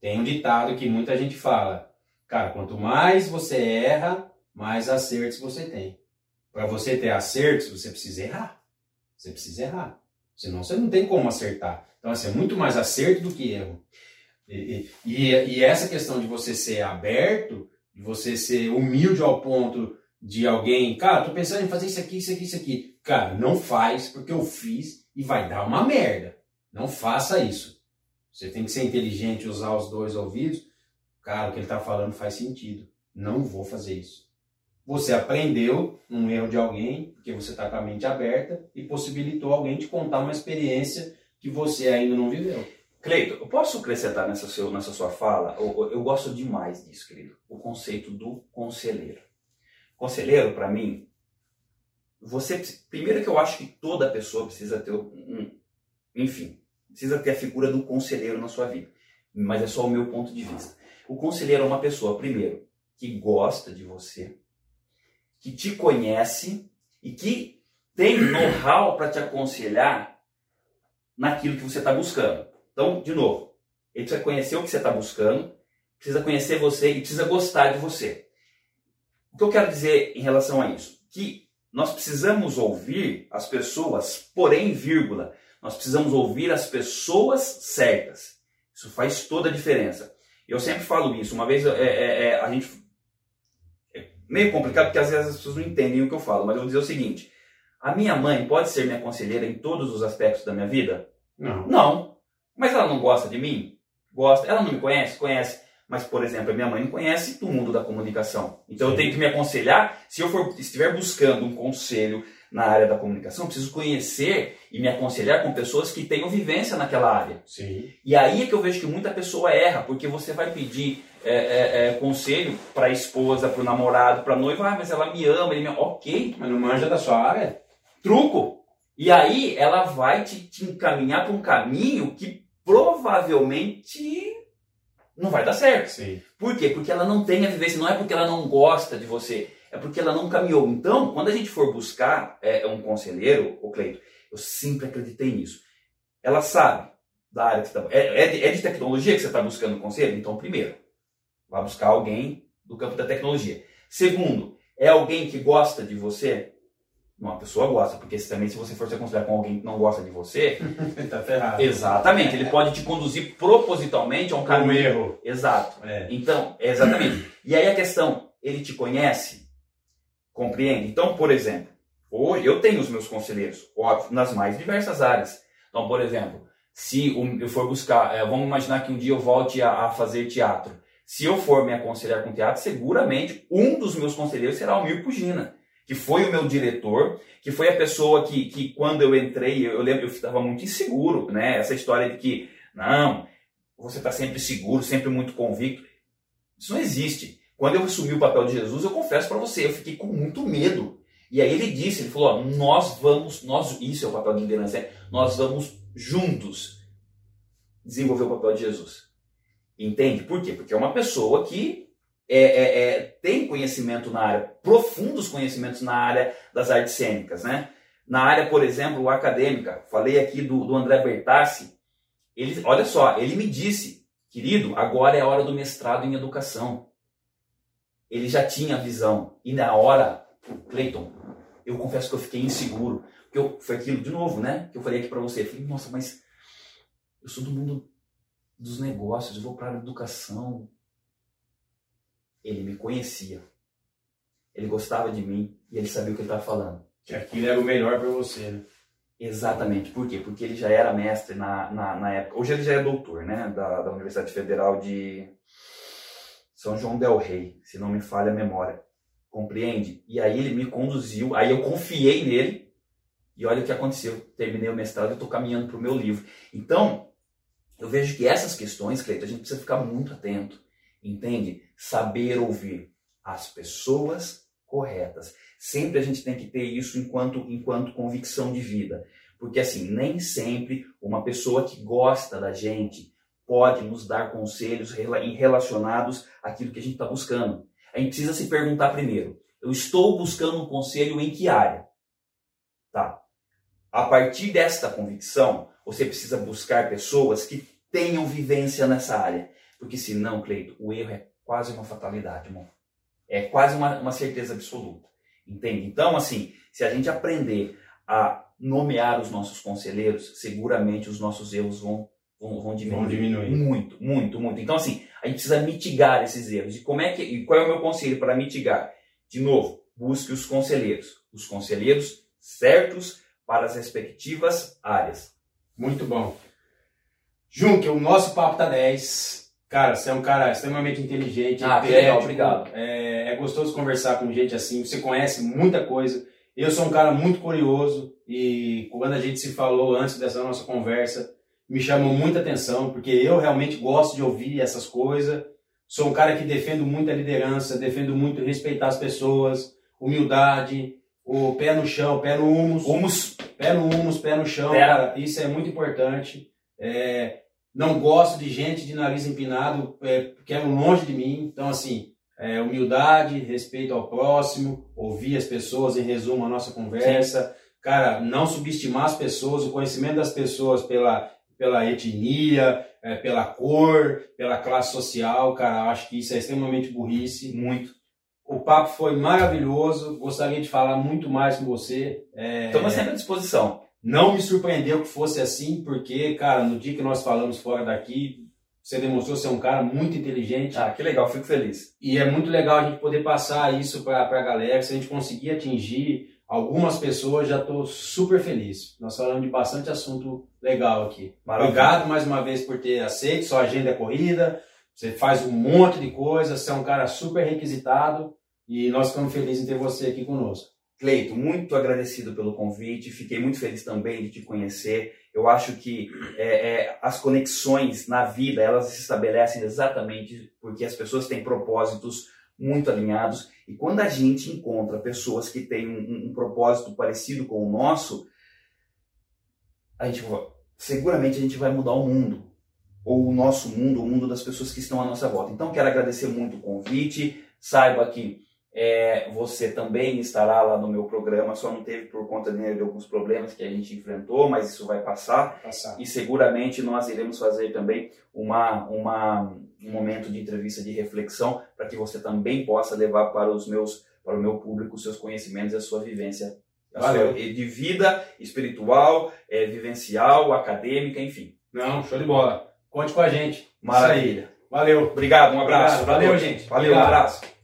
[0.00, 1.91] Tem um ditado que muita gente fala:
[2.32, 5.98] cara, quanto mais você erra, mais acertos você tem.
[6.50, 8.64] Para você ter acertos, você precisa errar.
[9.14, 10.02] Você precisa errar.
[10.34, 11.86] Senão você não tem como acertar.
[11.98, 13.84] Então, assim, é muito mais acerto do que erro.
[14.48, 19.94] E, e, e essa questão de você ser aberto, de você ser humilde ao ponto
[20.20, 22.98] de alguém, cara, tô pensando em fazer isso aqui, isso aqui, isso aqui.
[23.02, 26.38] Cara, não faz porque eu fiz e vai dar uma merda.
[26.72, 27.78] Não faça isso.
[28.32, 30.71] Você tem que ser inteligente, usar os dois ouvidos.
[31.22, 32.88] Cara, o que ele está falando faz sentido.
[33.14, 34.30] Não vou fazer isso.
[34.84, 39.52] Você aprendeu um erro de alguém, porque você está com a mente aberta e possibilitou
[39.52, 42.66] alguém te contar uma experiência que você ainda não viveu.
[43.00, 45.56] Cleito, eu posso acrescentar nessa, seu, nessa sua fala?
[45.58, 47.36] Eu, eu gosto demais disso, querido.
[47.48, 49.20] O conceito do conselheiro.
[49.96, 51.08] Conselheiro, para mim,
[52.20, 52.62] você.
[52.88, 55.50] Primeiro que eu acho que toda pessoa precisa ter um.
[56.14, 58.90] Enfim, precisa ter a figura do conselheiro na sua vida.
[59.34, 60.76] Mas é só o meu ponto de vista.
[61.12, 64.38] O conselheiro é uma pessoa, primeiro, que gosta de você,
[65.38, 67.62] que te conhece e que
[67.94, 70.18] tem know-how para te aconselhar
[71.14, 72.48] naquilo que você está buscando.
[72.72, 73.54] Então, de novo,
[73.94, 75.54] ele precisa conhecer o que você está buscando,
[75.98, 78.26] precisa conhecer você e precisa gostar de você.
[79.34, 80.98] O que eu quero dizer em relação a isso?
[81.10, 88.38] Que nós precisamos ouvir as pessoas, porém, vírgula, nós precisamos ouvir as pessoas certas.
[88.74, 90.16] Isso faz toda a diferença.
[90.48, 91.34] Eu sempre falo isso.
[91.34, 92.70] Uma vez é, é, é, a gente.
[93.94, 96.56] É meio complicado porque às vezes as pessoas não entendem o que eu falo, mas
[96.56, 97.32] eu vou dizer o seguinte:
[97.80, 101.08] a minha mãe pode ser minha conselheira em todos os aspectos da minha vida?
[101.38, 101.66] Não.
[101.66, 102.16] Não.
[102.56, 103.78] Mas ela não gosta de mim?
[104.12, 104.46] Gosta.
[104.46, 105.18] Ela não me conhece?
[105.18, 105.62] Conhece.
[105.88, 108.60] Mas, por exemplo, a minha mãe não conhece do mundo da comunicação.
[108.68, 108.92] Então Sim.
[108.92, 110.02] eu tenho que me aconselhar.
[110.08, 114.86] Se eu for, estiver buscando um conselho na área da comunicação, preciso conhecer e me
[114.86, 117.42] aconselhar com pessoas que tenham vivência naquela área.
[117.46, 117.90] Sim.
[118.04, 121.34] E aí é que eu vejo que muita pessoa erra, porque você vai pedir é,
[121.34, 125.12] é, é, conselho para a esposa, para o namorado, para a noiva, ah, mas ela
[125.12, 126.36] me ama, ele me Ok.
[126.38, 127.60] Mas não manja da sua área?
[128.02, 128.60] Truco.
[128.98, 134.36] E aí ela vai te, te encaminhar para um caminho que provavelmente
[135.16, 135.88] não vai dar certo.
[135.88, 136.20] Sim.
[136.38, 136.68] Por quê?
[136.68, 139.78] Porque ela não tem a vivência, não é porque ela não gosta de você, é
[139.78, 140.68] porque ela não caminhou.
[140.68, 144.00] Então, quando a gente for buscar é, um conselheiro, o Cleito,
[144.30, 145.60] eu sempre acreditei nisso.
[146.22, 146.92] Ela sabe
[147.32, 147.88] da área que você está.
[147.90, 150.16] É, é, de, é de tecnologia que você está buscando conselho?
[150.18, 150.74] Então, primeiro,
[151.48, 153.64] vá buscar alguém do campo da tecnologia.
[153.88, 156.52] Segundo, é alguém que gosta de você?
[157.22, 160.02] uma pessoa gosta, porque também se você for se aconselhar com alguém que não gosta
[160.02, 160.58] de você,
[161.08, 161.62] tá ferrado.
[161.62, 164.72] Exatamente, ele pode te conduzir propositalmente a um caminho.
[164.72, 165.18] Um erro.
[165.22, 165.86] Exato.
[165.86, 166.08] É.
[166.10, 167.30] Então, exatamente.
[167.44, 169.41] E aí a questão, ele te conhece?
[170.32, 170.88] Compreende?
[170.88, 171.68] Então, por exemplo,
[172.10, 175.42] hoje eu tenho os meus conselheiros, óbvio, nas mais diversas áreas.
[175.68, 179.60] Então, por exemplo, se eu for buscar, é, vamos imaginar que um dia eu volte
[179.60, 180.72] a, fazer teatro.
[181.04, 185.02] Se eu for me aconselhar com teatro, seguramente um dos meus conselheiros será o Mir
[185.02, 185.54] Pugina
[185.86, 189.82] que foi o meu diretor, que foi a pessoa que, que quando eu entrei, eu
[189.82, 191.58] lembro, eu estava muito inseguro, né?
[191.58, 193.28] Essa história de que, não,
[193.76, 195.84] você está sempre seguro, sempre muito convicto.
[196.58, 197.41] Isso não existe.
[197.62, 200.42] Quando eu assumi o papel de Jesus, eu confesso para você, eu fiquei com muito
[200.42, 200.98] medo.
[201.30, 204.40] E aí ele disse, ele falou, ó, nós vamos, nós, isso é o papel de
[204.40, 206.80] liderança, é, nós vamos juntos
[207.86, 209.04] desenvolver o papel de Jesus.
[209.78, 210.24] Entende?
[210.24, 210.54] Por quê?
[210.54, 211.88] Porque é uma pessoa que
[212.28, 217.68] é, é, é, tem conhecimento na área, profundos conhecimentos na área das artes cênicas, né?
[218.04, 221.78] Na área, por exemplo, acadêmica, falei aqui do, do André Bertassi,
[222.36, 226.90] ele, olha só, ele me disse, querido, agora é a hora do mestrado em educação.
[228.12, 230.28] Ele já tinha visão, e na hora,
[230.68, 231.10] Cleiton,
[231.64, 234.68] eu confesso que eu fiquei inseguro, porque eu, foi aquilo de novo, né?
[234.70, 236.22] Que eu falei aqui para você, eu falei, nossa, mas
[237.22, 237.90] eu sou do mundo
[238.58, 240.68] dos negócios, eu vou para a educação,
[242.44, 243.42] ele me conhecia.
[244.54, 246.84] Ele gostava de mim e ele sabia o que ele estava falando.
[247.06, 248.66] Que aquilo era o melhor para você, né?
[249.18, 249.90] Exatamente.
[249.90, 250.18] Por quê?
[250.18, 252.38] Porque ele já era mestre na, na, na, época.
[252.38, 253.48] Hoje ele já é doutor, né?
[253.56, 255.32] Da, da Universidade Federal de
[256.62, 258.80] São João Del Rey, se não me falha a memória.
[259.28, 260.04] Compreende?
[260.06, 262.72] E aí ele me conduziu, aí eu confiei nele
[263.36, 264.20] e olha o que aconteceu.
[264.36, 266.24] Terminei o mestrado e estou caminhando para o meu livro.
[266.54, 267.10] Então,
[267.76, 270.62] eu vejo que essas questões, Cleiton, a gente precisa ficar muito atento.
[271.02, 271.64] Entende?
[271.76, 272.94] Saber ouvir
[273.24, 275.34] as pessoas corretas.
[275.58, 279.04] Sempre a gente tem que ter isso enquanto, enquanto convicção de vida.
[279.36, 283.11] Porque assim, nem sempre uma pessoa que gosta da gente
[283.52, 287.68] pode nos dar conselhos relacionados àquilo que a gente está buscando.
[287.92, 291.86] A gente precisa se perguntar primeiro: eu estou buscando um conselho em que área?
[292.90, 293.20] Tá.
[293.92, 299.50] A partir desta convicção, você precisa buscar pessoas que tenham vivência nessa área.
[299.78, 302.66] Porque senão, Cleito, o erro é quase uma fatalidade, irmão.
[303.28, 305.06] É quase uma, uma certeza absoluta.
[305.46, 305.86] Entende?
[305.86, 307.78] Então, assim, se a gente aprender
[308.08, 312.08] a nomear os nossos conselheiros, seguramente os nossos erros vão,
[312.42, 313.50] vão, vão, diminuir, vão diminuir.
[313.50, 314.60] Muito, muito, muito.
[314.60, 316.76] Então, assim, a gente precisa mitigar esses erros.
[316.76, 318.92] E como é que, e qual é o meu conselho para mitigar?
[319.28, 321.22] De novo, busque os conselheiros.
[321.32, 325.32] Os conselheiros certos para as respectivas áreas.
[325.78, 326.36] Muito bom.
[327.48, 329.52] Junque, o nosso papo tá 10.
[329.68, 332.70] Cara, você é um cara extremamente inteligente, ah, legal, obrigado.
[332.74, 336.26] É, é gostoso conversar com gente assim, você conhece muita coisa.
[336.54, 340.64] Eu sou um cara muito curioso e quando a gente se falou antes dessa nossa
[340.64, 341.31] conversa,
[341.72, 345.42] me chamou muita atenção, porque eu realmente gosto de ouvir essas coisas.
[345.88, 351.54] Sou um cara que defendo muito a liderança, defendo muito respeitar as pessoas, humildade, o
[351.54, 352.84] pé no chão, pé no humus.
[352.84, 353.36] Humus.
[353.56, 356.50] Pé no humus, pé no chão, cara, isso é muito importante.
[356.78, 357.38] É,
[357.74, 361.50] não gosto de gente de nariz empinado, é, quero longe de mim.
[361.50, 367.44] Então, assim, é, humildade, respeito ao próximo, ouvir as pessoas, em resumo, a nossa conversa.
[367.44, 367.54] Sim.
[367.80, 371.32] Cara, não subestimar as pessoas, o conhecimento das pessoas pela,
[371.62, 377.56] pela etnia, é, pela cor, pela classe social, cara, acho que isso é extremamente burrice.
[377.56, 377.92] Muito.
[378.44, 382.24] O papo foi maravilhoso, gostaria de falar muito mais com você.
[382.34, 383.82] É, Estamos sempre à disposição.
[384.02, 388.48] Não me surpreendeu que fosse assim, porque, cara, no dia que nós falamos fora daqui,
[388.82, 390.76] você demonstrou ser um cara muito inteligente.
[390.76, 391.96] Ah, que legal, fico feliz.
[392.02, 394.82] E é muito legal a gente poder passar isso para a galera.
[394.82, 398.94] Se a gente conseguir atingir algumas pessoas, já estou super feliz.
[399.00, 401.34] Nós falamos de bastante assunto legal aqui.
[401.46, 401.70] Maravilha.
[401.70, 403.46] Obrigado mais uma vez por ter aceito.
[403.46, 404.62] Sua agenda é corrida,
[404.94, 408.34] você faz um monte de coisa, você é um cara super requisitado
[408.68, 410.68] e nós ficamos felizes em ter você aqui conosco.
[411.00, 415.14] Cleito, muito agradecido pelo convite, fiquei muito feliz também de te conhecer.
[415.32, 420.94] Eu acho que é, é, as conexões na vida elas se estabelecem exatamente porque as
[420.94, 422.26] pessoas têm propósitos
[422.58, 427.66] muito alinhados e quando a gente encontra pessoas que têm um, um propósito parecido com
[427.66, 428.26] o nosso,
[429.98, 430.24] a gente
[430.76, 432.50] seguramente a gente vai mudar o mundo
[433.04, 435.52] ou o nosso mundo, o mundo das pessoas que estão à nossa volta.
[435.52, 437.44] Então quero agradecer muito o convite.
[437.60, 438.42] Saiba que
[438.74, 443.06] é, você também estará lá no meu programa, só não teve por conta de, alguns
[443.06, 445.62] problemas que a gente enfrentou, mas isso vai passar.
[445.62, 446.00] passar.
[446.00, 451.86] E seguramente nós iremos fazer também uma, uma, um momento de entrevista de reflexão para
[451.86, 455.72] que você também possa levar para os meus para o meu público os seus conhecimentos
[455.72, 456.56] e a sua vivência
[456.96, 461.56] sua, de vida espiritual, é, vivencial, acadêmica, enfim.
[461.72, 462.72] Não, show de bola.
[462.90, 463.68] Conte com a gente.
[463.82, 464.50] Maravilha.
[464.70, 465.10] Valeu.
[465.10, 466.02] Obrigado, um abraço.
[466.02, 466.20] Obrigado.
[466.20, 466.68] Valeu, gente.
[466.68, 467.04] Valeu, Obrigado.
[467.04, 467.61] um abraço.